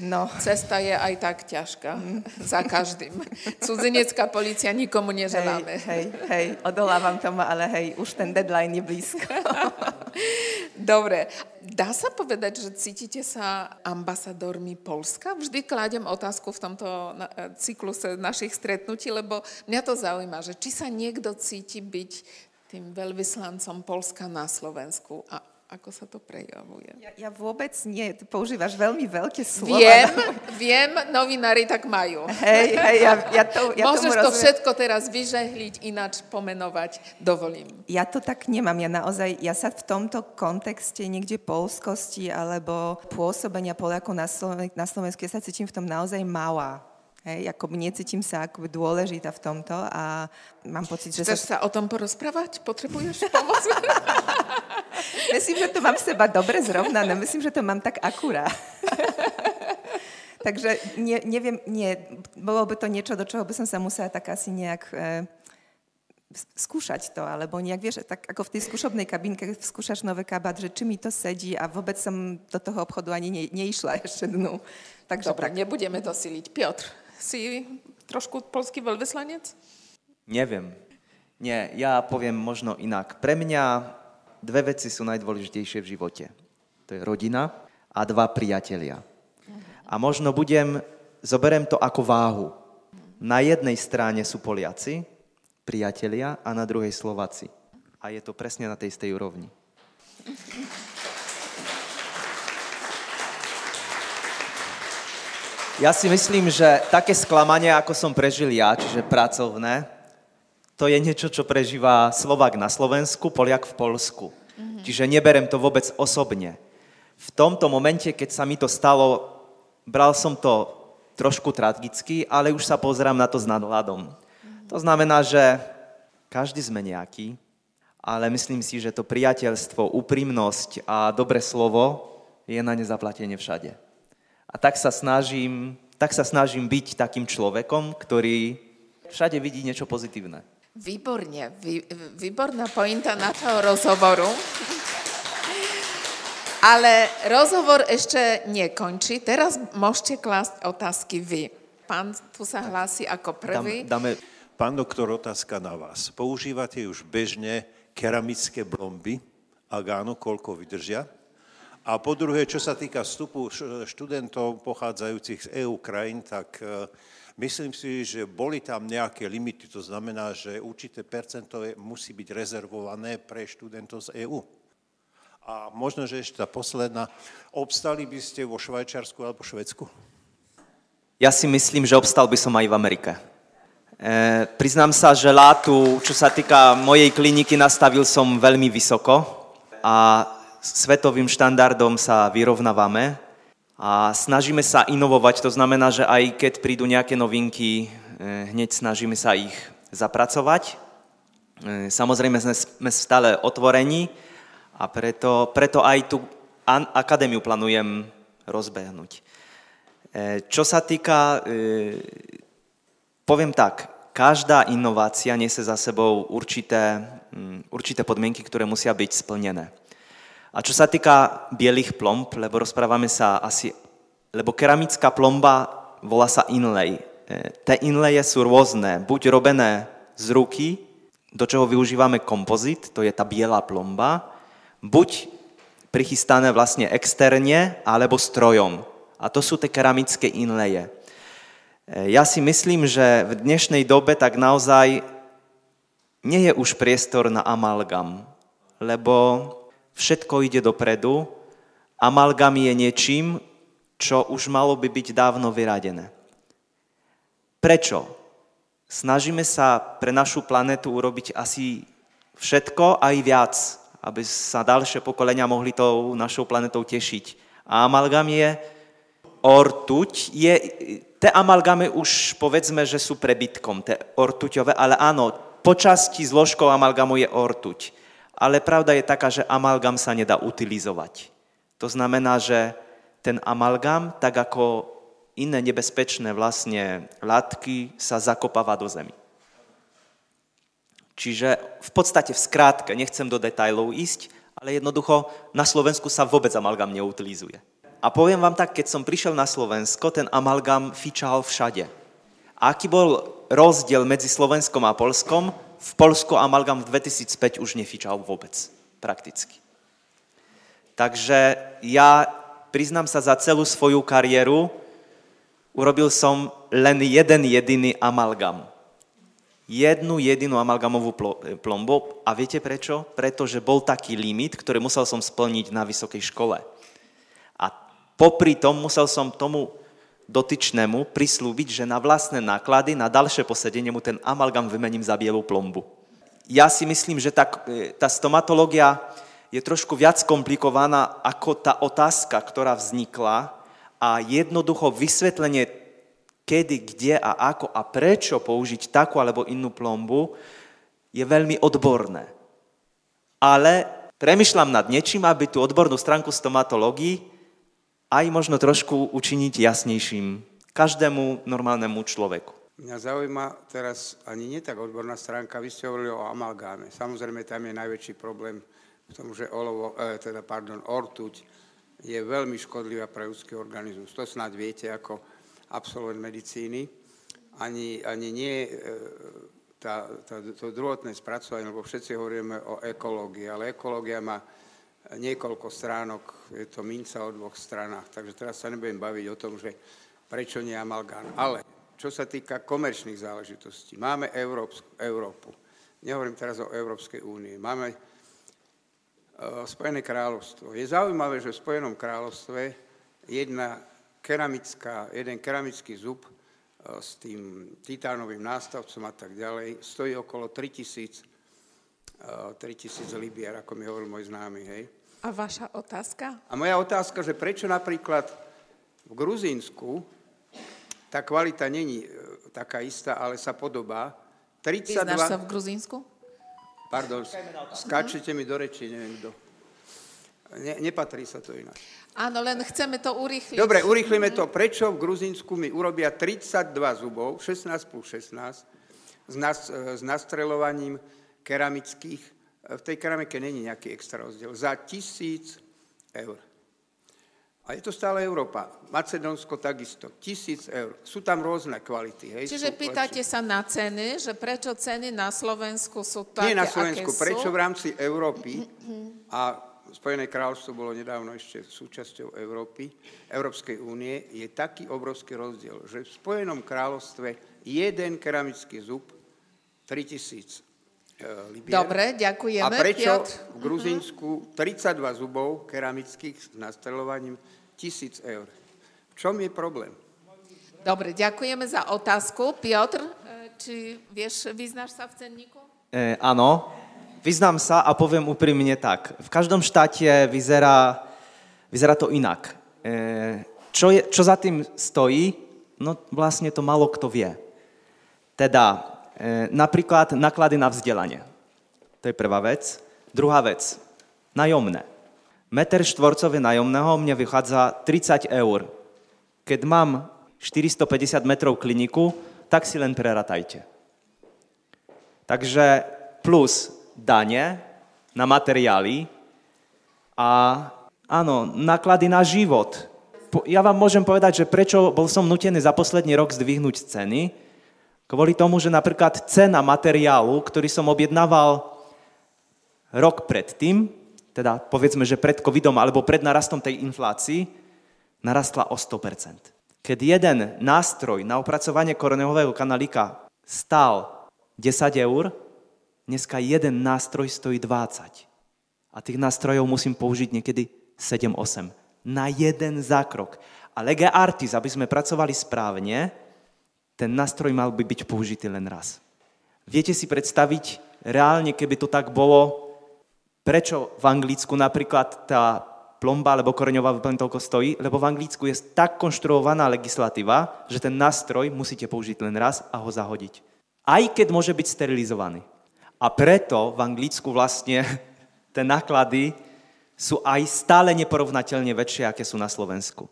[0.02, 0.26] no.
[0.42, 2.20] cesta je aj tak ťažká mm.
[2.42, 3.14] za každým.
[3.62, 5.78] Cudzenecká policia nikomu neželáme.
[5.78, 9.28] Hej, hej, hej, odolávam tomu, ale hej, už ten deadline je blízko.
[10.80, 11.28] Dobre.
[11.64, 15.36] Dá sa povedať, že cítite sa ambasadormi Polska?
[15.36, 16.88] Vždy kladem otázku v tomto
[17.56, 22.12] cykluse našich stretnutí, lebo mňa to zaujíma, že či sa niekto cíti byť
[22.68, 26.94] tým veľvyslancom Polska na Slovensku a ako sa to prejavuje?
[27.02, 28.14] Ja, ja vôbec nie.
[28.14, 29.82] Ty používaš veľmi veľké slova.
[29.82, 30.10] Viem,
[30.62, 32.30] viem, novinári tak majú.
[32.30, 37.66] Hej, hej, ja, ja to, ja Môžeš to všetko teraz vyžehliť, ináč pomenovať, dovolím.
[37.90, 38.78] Ja to tak nemám.
[38.78, 44.86] Ja naozaj, ja sa v tomto kontexte niekde polskosti alebo pôsobenia Poliakov na, Sloven- na
[44.86, 46.93] Slovensku, ja sa cítim v tom naozaj malá.
[47.24, 50.28] Ako necítim sa ako dôležitá v tomto a
[50.68, 51.24] mám pocit, že...
[51.24, 51.48] Chceš sa...
[51.48, 52.60] sa o tom porozprávať?
[52.68, 53.64] Potrebuješ pomoc?
[55.36, 57.16] myslím, že to mám seba dobre zrovnané.
[57.16, 58.52] Myslím, že to mám tak akurát.
[60.44, 61.96] Takže nie, neviem, nie,
[62.36, 65.24] bolo by to niečo, do čoho by som sa musela tak asi nejak e,
[66.60, 70.68] skúšať to, alebo nejak, vieš, tak ako v tej skúšobnej kabínke skúšaš nové kabát, že
[70.68, 74.60] či mi to sedí a vôbec som do toho obchodu ani ne, neišla ešte dnu.
[75.08, 75.56] Takže Dobre, tak.
[75.56, 76.52] nebudeme to siliť.
[76.52, 76.92] Piotr,
[77.24, 77.64] si
[78.04, 79.56] trošku polský veľvyslanec?
[80.28, 80.76] Neviem.
[81.40, 83.24] Nie, ja poviem možno inak.
[83.24, 83.64] Pre mňa
[84.44, 86.26] dve veci sú najdôležitejšie v živote.
[86.88, 87.48] To je rodina
[87.96, 89.00] a dva priatelia.
[89.88, 90.84] A možno budem,
[91.24, 92.48] zoberiem to ako váhu.
[93.24, 95.08] Na jednej strane sú Poliaci,
[95.64, 97.48] priatelia a na druhej Slováci.
[98.04, 99.48] A je to presne na tej istej úrovni.
[105.82, 109.90] Ja si myslím, že také sklamanie, ako som prežil ja, čiže pracovné,
[110.78, 114.30] to je niečo, čo prežíva Slovak na Slovensku, Poliak v Polsku.
[114.30, 114.86] Mm-hmm.
[114.86, 116.62] Čiže neberem to vôbec osobne.
[117.18, 119.34] V tomto momente, keď sa mi to stalo,
[119.90, 120.70] bral som to
[121.18, 124.14] trošku tragicky, ale už sa pozerám na to s nadhľadom.
[124.70, 125.58] To znamená, že
[126.30, 127.34] každý sme nejaký,
[127.98, 132.14] ale myslím si, že to priateľstvo, úprimnosť a dobré slovo
[132.46, 133.74] je na nezaplatenie všade.
[134.54, 138.62] A tak sa snažím, tak sa snažím byť takým človekom, ktorý
[139.10, 140.46] všade vidí niečo pozitívne.
[140.78, 141.82] Výborne, vý,
[142.18, 144.30] výborná pointa našeho rozhovoru.
[146.64, 149.20] Ale rozhovor ešte nekončí.
[149.20, 151.44] Teraz môžete klásť otázky vy.
[151.84, 153.84] Pán tu sa hlási ako prvý.
[153.84, 156.14] Dáme, dáme Pán doktor, otázka na vás.
[156.14, 157.66] Používate už bežne
[157.98, 159.18] keramické blomby?
[159.66, 161.10] Ak áno, koľko vydržia?
[161.84, 163.52] A po druhé, čo sa týka vstupu
[163.84, 166.88] študentov pochádzajúcich z EU krajín, tak e,
[167.36, 169.68] myslím si, že boli tam nejaké limity.
[169.68, 174.40] To znamená, že určité percento musí byť rezervované pre študentov z EU.
[175.44, 177.12] A možno, že ešte tá posledná,
[177.52, 179.84] obstali by ste vo Švajčiarsku alebo Švedsku?
[181.20, 183.12] Ja si myslím, že obstal by som aj v Amerike.
[184.00, 189.44] E, priznám sa, že látu, čo sa týka mojej kliniky, nastavil som veľmi vysoko
[189.84, 190.24] a
[190.64, 193.20] svetovým štandardom sa vyrovnávame
[193.76, 195.44] a snažíme sa inovovať.
[195.44, 199.52] To znamená, že aj keď prídu nejaké novinky, e, hneď snažíme sa ich
[199.92, 200.64] zapracovať.
[200.72, 204.08] E, samozrejme sme stále otvorení
[204.80, 206.24] a preto, preto aj tú
[206.96, 208.08] akadémiu plánujem
[208.48, 209.20] rozbehnúť.
[209.20, 209.22] E,
[210.48, 211.44] čo sa týka,
[213.28, 217.02] poviem tak, každá inovácia nesie za sebou určité,
[217.34, 219.74] mm, určité podmienky, ktoré musia byť splnené.
[220.54, 223.74] A čo sa týka bielých plomb, lebo rozprávame sa asi,
[224.30, 225.66] lebo keramická plomba
[226.06, 227.02] volá sa inlay.
[227.26, 230.78] E, Te inlaye sú rôzne, buď robené z ruky,
[231.34, 234.30] do čoho využívame kompozit, to je tá biela plomba,
[234.86, 235.26] buď
[235.90, 238.86] prichystané vlastne externe, alebo strojom.
[239.18, 240.86] A to sú tie keramické inlaye.
[241.90, 245.02] Ja si myslím, že v dnešnej dobe tak naozaj
[246.22, 248.22] nie je už priestor na amalgam,
[248.78, 249.46] lebo
[249.94, 251.26] všetko ide dopredu.
[251.98, 253.40] Amalgam je niečím,
[253.98, 256.12] čo už malo by byť dávno vyradené.
[257.64, 258.04] Prečo?
[258.90, 261.82] Snažíme sa pre našu planetu urobiť asi
[262.38, 263.56] všetko aj viac,
[264.04, 267.40] aby sa ďalšie pokolenia mohli tou našou planetou tešiť.
[267.64, 268.60] A amalgam je
[269.42, 270.54] ortuť, je
[271.24, 275.32] Te amalgamy už povedzme, že sú prebytkom, te ortuťové, ale áno,
[275.64, 277.96] po časti zložkou amalgamu je ortuť.
[278.34, 281.30] Ale pravda je taká, že amalgam sa nedá utilizovať.
[281.78, 282.74] To znamená, že
[283.22, 284.90] ten amalgam, tak ako
[285.38, 289.14] iné nebezpečné vlastne látky, sa zakopáva do zemi.
[291.14, 296.50] Čiže v podstate v skrátke, nechcem do detajlov ísť, ale jednoducho na Slovensku sa vôbec
[296.58, 297.62] amalgam neutilizuje.
[298.04, 301.88] A poviem vám tak, keď som prišiel na Slovensko, ten amalgam fičal všade.
[302.60, 305.56] A aký bol rozdiel medzi Slovenskom a Polskom?
[305.84, 308.56] V Polsku amalgam v 2005 už nefičal vôbec,
[309.04, 309.60] prakticky.
[310.96, 312.24] Takže ja
[312.72, 314.72] priznám sa za celú svoju kariéru,
[315.76, 318.64] urobil som len jeden jediný amalgam.
[319.68, 321.16] Jednu jedinú amalgamovú
[321.60, 322.20] plombu.
[322.28, 323.08] A viete prečo?
[323.16, 326.60] Pretože bol taký limit, ktorý musel som splniť na vysokej škole
[328.18, 329.68] popri tom musel som tomu
[330.34, 335.46] dotyčnému prislúbiť, že na vlastné náklady, na ďalšie posedenie mu ten amalgam vymením za bielú
[335.46, 335.86] plombu.
[336.50, 337.46] Ja si myslím, že tá,
[338.02, 338.98] tá stomatológia
[339.54, 343.54] je trošku viac komplikovaná ako tá otázka, ktorá vznikla
[344.02, 345.70] a jednoducho vysvetlenie,
[346.44, 350.34] kedy, kde a ako a prečo použiť takú alebo inú plombu,
[351.14, 352.26] je veľmi odborné.
[353.38, 353.86] Ale
[354.18, 357.33] premyšľam nad niečím, aby tú odbornú stránku stomatológii
[358.14, 360.46] aj možno trošku učiniť jasnejším
[360.78, 362.54] každému normálnemu človeku.
[362.78, 366.90] Mňa zaujíma teraz ani nie tak odborná stránka, vy ste hovorili o amalgáme.
[366.90, 368.62] Samozrejme, tam je najväčší problém
[369.10, 371.46] v tom, že olovo, eh, teda, pardon, ortuť
[372.04, 374.12] je veľmi škodlivá pre ľudský organizmus.
[374.14, 375.24] To snáď viete ako
[375.72, 376.84] absolvent medicíny.
[377.64, 378.70] Ani, ani nie e,
[379.78, 384.42] tá, tá, to druhotné spracovanie, lebo všetci hovoríme o ekológii, ale ekológia má
[385.12, 386.24] niekoľko stránok,
[386.56, 389.76] je to minca o dvoch stranách, takže teraz sa nebudem baviť o tom, že
[390.32, 391.28] prečo nie amalgán.
[391.36, 391.60] Ale
[392.00, 395.52] čo sa týka komerčných záležitostí, máme Európsku, Európu.
[396.04, 397.56] Nehovorím teraz o Európskej únii.
[397.60, 400.76] Máme uh, Spojené kráľovstvo.
[400.76, 402.62] Je zaujímavé, že v Spojenom kráľovstve
[403.28, 403.80] jedna
[404.24, 411.24] keramická, jeden keramický zub uh, s tým titánovým nástavcom a tak ďalej stojí okolo 3000,
[411.24, 411.33] uh,
[412.24, 414.62] 3000 libier, ako mi hovoril môj známy.
[414.64, 414.84] Hej.
[415.24, 416.40] A vaša otázka?
[416.48, 418.28] A moja otázka, že prečo napríklad
[419.08, 420.04] v Gruzínsku
[421.12, 422.08] tá kvalita není e,
[422.50, 424.16] taká istá, ale sa podobá.
[424.66, 425.04] 32...
[425.04, 425.98] Vyznáš sa v Gruzínsku?
[426.90, 427.26] Pardon,
[427.74, 429.30] skáčete mi do reči, neviem kto.
[430.62, 431.74] Ne, nepatrí sa to inak.
[432.14, 433.58] Áno, len chceme to urýchliť.
[433.58, 434.46] Dobre, urýchlime to.
[434.46, 436.70] Prečo v Gruzínsku mi urobia 32
[437.02, 441.02] zubov, 16 plus 16, s, nas, e, s nastrelovaním
[441.44, 442.24] keramických,
[442.64, 445.60] v tej keramike není nejaký extra rozdiel, za tisíc
[446.16, 446.40] eur.
[447.64, 448.68] A je to stále Európa.
[448.92, 450.20] Macedónsko takisto.
[450.20, 451.00] Tisíc eur.
[451.00, 452.36] Sú tam rôzne kvality.
[452.36, 452.46] Hej?
[452.52, 453.32] Čiže pýtate lepšie.
[453.32, 457.56] sa na ceny, že prečo ceny na Slovensku sú také, Nie na Slovensku, prečo sú?
[457.56, 458.68] v rámci Európy
[459.32, 462.90] a Spojené kráľovstvo bolo nedávno ešte súčasťou Európy,
[463.30, 469.14] Európskej únie, je taký obrovský rozdiel, že v Spojenom kráľovstve jeden keramický zub
[469.86, 470.73] 3000 E,
[471.54, 471.74] libier.
[471.74, 472.66] Dobre, ďakujeme.
[472.66, 473.32] A prečo Piotr?
[473.54, 477.38] v Gruzínsku 32 zubov keramických s nastrelovaním
[477.78, 478.48] 1000 eur?
[479.10, 479.94] V čom je problém?
[480.84, 482.60] Dobre, ďakujeme za otázku.
[482.60, 485.64] Piotr, e, či vieš, vyznáš sa v cenníku?
[485.94, 486.68] E, áno,
[487.24, 489.16] vyznám sa a poviem úprimne tak.
[489.16, 491.08] V každom štáte vyzerá,
[491.72, 492.52] vyzerá to inak.
[492.84, 495.40] E, čo, je, čo za tým stojí,
[495.80, 497.32] no vlastne to malo kto vie.
[498.36, 498.93] Teda
[499.54, 501.22] napríklad náklady na vzdelanie.
[502.02, 502.82] To je prvá vec.
[503.14, 503.78] Druhá vec,
[504.34, 504.84] najomné.
[505.54, 508.66] Meter štvorcový najomného mne vychádza 30 eur.
[509.46, 510.10] Keď mám
[510.42, 512.10] 450 metrov kliniku,
[512.50, 513.62] tak si len preratajte.
[515.30, 515.86] Takže
[516.26, 517.62] plus dane
[518.18, 519.06] na materiály
[520.18, 520.30] a
[521.08, 522.90] áno, náklady na život.
[523.50, 527.34] Ja vám môžem povedať, že prečo bol som nutený za posledný rok zdvihnúť ceny,
[528.08, 531.66] Kvôli tomu, že napríklad cena materiálu, ktorý som objednával
[532.94, 533.90] rok predtým,
[534.34, 537.48] teda povedzme, že pred covidom alebo pred narastom tej inflácii,
[538.26, 539.54] narastla o 100%.
[539.84, 545.36] Keď jeden nástroj na opracovanie korenového kanalíka stál 10 eur,
[546.08, 548.32] dneska jeden nástroj stojí 20.
[548.94, 551.74] A tých nástrojov musím použiť niekedy 7-8.
[552.08, 553.36] Na jeden zákrok.
[553.74, 556.14] A lege artis, aby sme pracovali správne,
[556.94, 559.02] ten nástroj mal by byť použitý len raz.
[559.66, 562.72] Viete si predstaviť reálne, keby to tak bolo,
[563.44, 565.64] prečo v Anglicku napríklad tá
[566.04, 567.80] plomba alebo koreňová vln toľko stojí?
[567.80, 572.84] Lebo v Anglicku je tak konštruovaná legislatíva, že ten nástroj musíte použiť len raz a
[572.84, 573.40] ho zahodiť.
[573.88, 575.40] Aj keď môže byť sterilizovaný.
[576.04, 577.88] A preto v Anglicku vlastne
[578.56, 579.32] tie náklady
[579.96, 583.08] sú aj stále neporovnateľne väčšie, aké sú na Slovensku.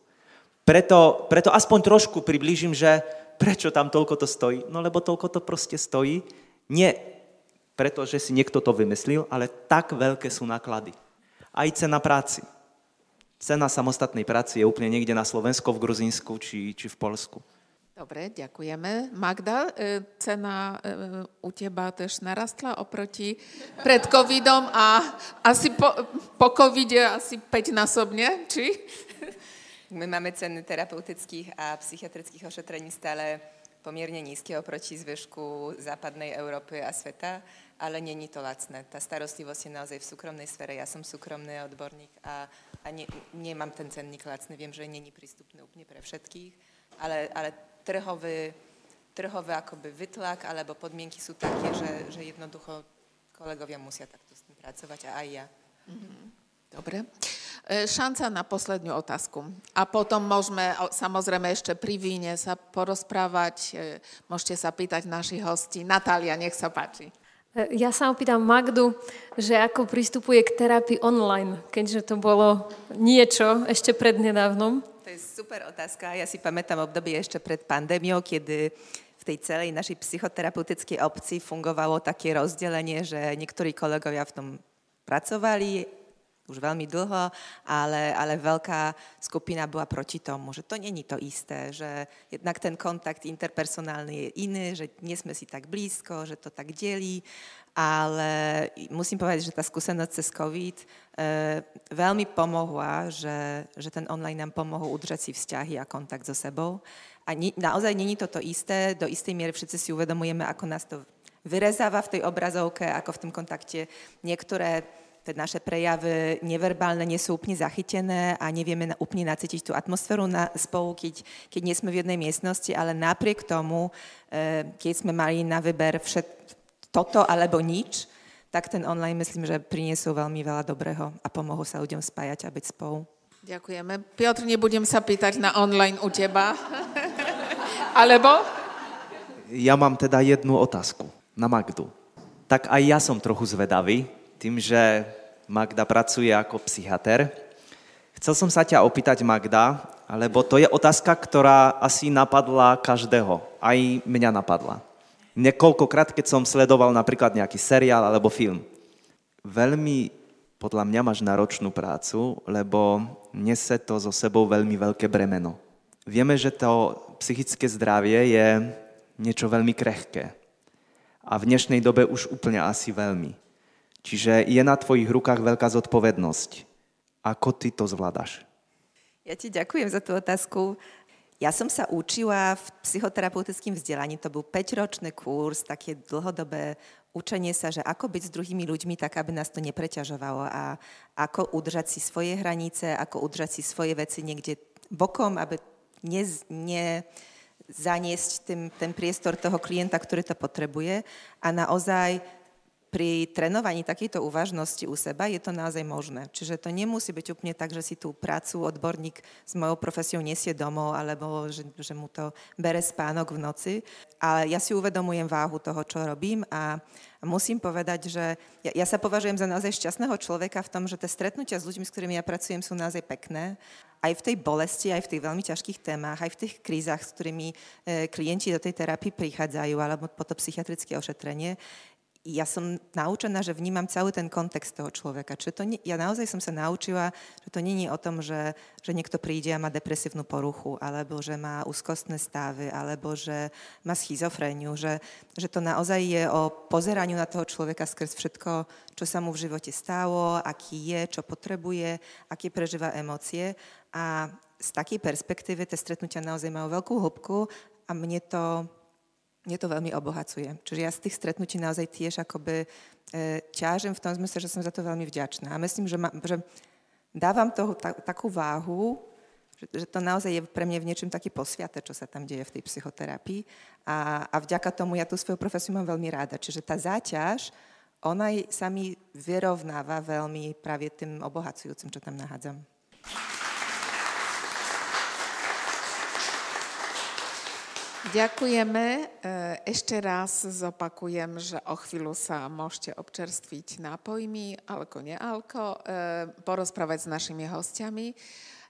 [0.68, 3.02] Preto, preto aspoň trošku priblížim, že
[3.42, 4.70] Prečo tam toľko to stojí?
[4.70, 6.22] No lebo toľko to proste stojí.
[6.70, 6.94] Nie
[7.74, 10.94] preto, že si niekto to vymyslel, ale tak veľké sú náklady.
[11.50, 12.46] Aj cena práci.
[13.42, 17.42] Cena samostatnej práci je úplne niekde na Slovensku, v Gruzínsku či, či v Polsku.
[17.98, 19.14] Dobre, ďakujeme.
[19.18, 23.38] Magda, e, cena e, u teba tež narastla oproti
[23.82, 25.90] pred covidom a asi po,
[26.38, 28.74] po covide asi 5 násobne, či?
[29.92, 33.44] My máme ceny terapeutických a psychiatrických ošetrení stále
[33.84, 37.44] pomerne nízke oproti zvyšku západnej Európy a sveta,
[37.76, 38.88] ale není to lacné.
[38.88, 40.80] Tá starostlivosť je naozaj v súkromnej sfere.
[40.80, 42.48] Ja som súkromný odborník a,
[42.86, 43.04] a ne,
[43.36, 44.56] nemám ten cenník lacný.
[44.56, 46.54] Viem, že není prístupný úplne pre všetkých,
[47.04, 47.52] ale, ale
[47.84, 48.56] trhový,
[49.12, 52.88] trhové akoby vytlak alebo podmienky sú také, že, že jednoducho
[53.36, 55.46] kolegovia musia takto s tým pracovať a aj ja.
[55.92, 56.24] Mm-hmm.
[56.80, 57.04] Dobre.
[57.70, 59.46] E, šanca na poslednú otázku.
[59.78, 63.56] A potom môžeme samozrejme ešte pri víne sa porozprávať.
[63.72, 63.74] E,
[64.26, 65.86] môžete sa pýtať našich hostí.
[65.86, 67.14] Natália, nech sa páči.
[67.76, 68.96] Ja sa opýtam Magdu,
[69.36, 74.80] že ako pristupuje k terapii online, keďže to bolo niečo ešte prednedávnom.
[75.04, 76.16] To je super otázka.
[76.16, 78.72] Ja si pamätám obdobie ešte pred pandémiou, kedy
[79.22, 84.48] v tej celej našej psychoterapeutickej obci fungovalo také rozdelenie, že niektorí kolegovia v tom
[85.04, 86.01] pracovali
[86.50, 87.32] už veľmi dlho,
[87.64, 92.76] ale, ale veľká skupina bola proti tomu, že to není to isté, že jednak ten
[92.76, 97.24] kontakt interpersonálny je iný, že nie sme si tak blízko, že to tak delí,
[97.72, 100.86] ale musím povedať, že tá skúsenosť cez COVID e,
[101.96, 106.84] veľmi pomohla, že, že ten online nám pomohol udržať si vzťahy a kontakt so sebou.
[107.24, 110.84] A ni, naozaj není to to isté, do istej miery všetci si uvedomujeme, ako nás
[110.84, 111.00] to
[111.48, 113.88] vyrezáva v tej obrazovke, ako v tom kontakte.
[114.22, 114.84] Niektoré
[115.22, 120.50] tie naše prejavy neverbálne nie sú úplne zachytené a nevieme úplne nacítiť tú atmosféru na,
[120.58, 121.22] spolu, keď,
[121.54, 123.94] keď nie sme v jednej miestnosti, ale napriek tomu,
[124.34, 126.26] e, keď sme mali na vyber všet,
[126.90, 128.10] toto alebo nič,
[128.52, 132.52] tak ten online myslím, že priniesol veľmi veľa dobrého a pomohol sa ľuďom spájať a
[132.52, 133.08] byť spolu.
[133.42, 134.06] Ďakujeme.
[134.14, 136.54] Piotr, nebudem sa pýtať na online u teba.
[138.02, 138.44] Alebo?
[139.50, 141.90] Ja mám teda jednu otázku na Magdu.
[142.46, 144.06] Tak aj ja som trochu zvedavý,
[144.42, 145.06] tým, že
[145.46, 147.30] Magda pracuje ako psychiatr.
[148.18, 153.38] Chcel som sa ťa opýtať, Magda, lebo to je otázka, ktorá asi napadla každého.
[153.62, 154.82] Aj mňa napadla.
[155.38, 158.66] Niekoľkokrát, keď som sledoval napríklad nejaký seriál alebo film.
[159.46, 160.10] Veľmi,
[160.58, 165.56] podľa mňa, máš náročnú prácu, lebo nese to so sebou veľmi veľké bremeno.
[166.02, 168.48] Vieme, že to psychické zdravie je
[169.22, 170.34] niečo veľmi krehké.
[171.22, 173.41] A v dnešnej dobe už úplne asi veľmi.
[174.02, 176.66] Čiže je na tvojich rukách veľká zodpovednosť.
[177.22, 178.42] Ako ty to zvládaš?
[179.22, 180.74] Ja ti ďakujem za tú otázku.
[181.42, 186.78] Ja som sa učila v psychoterapeutickým vzdelaní, to bol 5-ročný kurz, také dlhodobé
[187.18, 190.78] učenie sa, že ako byť s druhými ľuďmi tak, aby nás to nepreťažovalo a
[191.18, 194.58] ako udržať si svoje hranice, ako udržať si svoje veci niekde
[194.94, 195.58] bokom, aby
[196.06, 196.86] ne, ne
[197.70, 201.02] zaniesť ten, ten priestor toho klienta, ktorý to potrebuje
[201.42, 202.22] a naozaj
[202.92, 206.28] pri trénovaní takejto uvažnosti u seba je to naozaj možné.
[206.36, 210.52] Čiže to nemusí byť úplne tak, že si tú prácu odborník s mojou profesiou nesie
[210.52, 213.74] domov, alebo že, že mu to bere spánok v noci.
[214.20, 216.84] Ale ja si uvedomujem váhu toho, čo robím a
[217.24, 218.36] musím povedať, že
[218.66, 221.88] ja, ja sa považujem za naozaj šťastného človeka v tom, že tie stretnutia s ľuďmi,
[221.88, 223.56] s ktorými ja pracujem, sú naozaj pekné.
[224.02, 227.14] Aj v tej bolesti, aj v tých veľmi ťažkých témach, aj v tých krízach, s
[227.14, 227.56] ktorými e,
[228.10, 231.54] klienti do tej terapii prichádzajú, alebo po to psychiatrické ošetrenie
[232.22, 235.34] ja som naučená, že vnímam celý ten kontext toho človeka.
[235.34, 237.10] Čiže to, ja naozaj som sa naučila,
[237.42, 238.54] že to nie je o tom, že,
[238.86, 243.50] že niekto príde a má depresívnu poruchu, alebo že má úzkostné stavy, alebo že
[243.82, 245.02] má schizofréniu, že,
[245.34, 249.50] že to naozaj je o pozeraniu na toho človeka skrz všetko, čo sa mu v
[249.50, 251.98] živote stalo, aký je, čo potrebuje,
[252.30, 253.58] aké prežíva emócie.
[253.98, 254.30] A
[254.62, 257.38] z takej perspektívy tie stretnutia naozaj majú veľkú hĺbku
[257.90, 258.70] a mne to
[259.42, 260.54] mne to veľmi obohacuje.
[260.62, 262.68] Čiže ja z tých stretnutí naozaj tiež akoby e,
[263.50, 265.50] ťažem v tom zmysle, že som za to veľmi vďačná.
[265.50, 266.38] A myslím, že, ma, že
[267.10, 269.02] dávam toho ta, takú váhu,
[269.58, 272.46] že, že to naozaj je pre mňa v niečom taký posviate, čo sa tam deje
[272.46, 273.42] v tej psychoterapii.
[273.90, 276.38] A, a vďaka tomu ja tú svoju profesiu mám veľmi ráda.
[276.38, 277.50] Čiže tá záťaž,
[278.02, 282.62] ona sa mi vyrovnáva veľmi práve tým obohacujúcim, čo tam nahádzam.
[288.10, 288.86] Ďakujeme.
[288.98, 289.04] E,
[289.62, 297.12] ešte raz zopakujem, že o chvíľu sa môžete občerstviť nápojmi, alko, nealko, e, porozprávať s
[297.14, 298.18] našimi hostiami.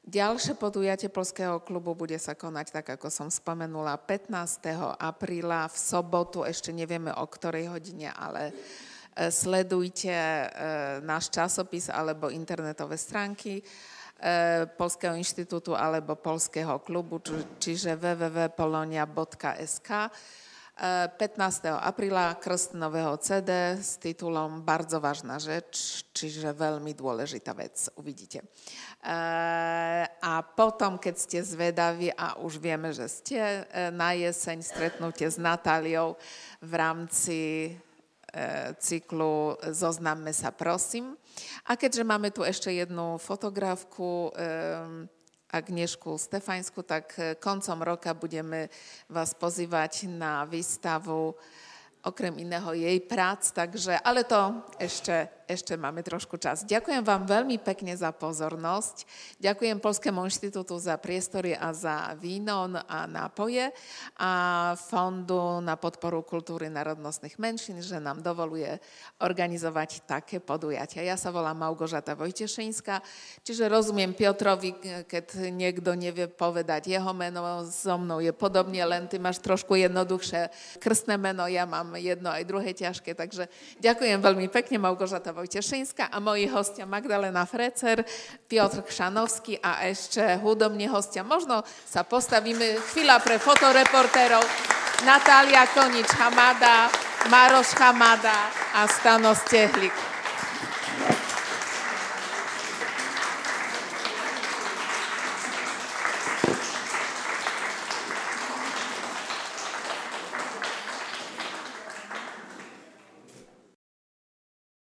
[0.03, 4.99] Ďalšie podujatie Polského klubu bude sa konať, tak ako som spomenula, 15.
[4.99, 10.11] apríla v sobotu, ešte nevieme o ktorej hodine, ale e, sledujte
[11.07, 13.63] náš časopis alebo internetové stránky.
[14.21, 17.17] E, Polského inštitútu alebo Polského klubu,
[17.57, 19.89] čiže www.polonia.sk.
[20.77, 21.17] 15.
[21.65, 28.45] E, apríla krst nového CD s titulom Bardzo vážna žeč, čiže veľmi dôležitá vec, uvidíte.
[28.45, 28.45] E,
[30.05, 36.13] a potom, keď ste zvedaví, a už vieme, že ste na jeseň stretnutie s Natáliou
[36.61, 37.73] v rámci
[38.79, 41.19] cyklu Zoznamme sa prosím.
[41.69, 44.31] A keďže máme tu ešte jednu fotografku,
[45.51, 48.71] Agniešku Stefansku, tak eh, koncom roka budeme
[49.11, 51.35] vás pozývať na výstavu
[52.01, 56.63] okrem iného jej prác, takže, ale to ešte, ešte máme trošku čas.
[56.63, 59.03] Ďakujem vám veľmi pekne za pozornosť.
[59.43, 63.75] Ďakujem Polskému inštitútu za priestory a za víno a nápoje
[64.15, 64.31] a
[64.79, 68.79] Fondu na podporu kultúry národnostných menšín, že nám dovoluje
[69.19, 71.03] organizovať také podujatia.
[71.03, 73.03] Ja sa volám Małgorzata Vojtešínska,
[73.43, 79.19] čiže rozumiem Piotrovi, keď niekto nevie povedať jeho meno, so mnou je podobne, len ty
[79.19, 80.47] máš trošku jednoduchšie
[81.19, 83.51] meno, ja mám jedno aj druhé ťažké, takže
[83.83, 88.05] ďakujem veľmi pekne Małgorzata Vojtešínska a moji hostia Magdalena Frecer,
[88.45, 91.25] Piotr Kšanovský a ešte hudobní hostia.
[91.25, 94.45] Možno sa postavíme chvíľa pre fotoreportérov.
[95.01, 96.93] Natália Konič Hamada,
[97.33, 100.20] Maroš Hamada a Stano Stehlik.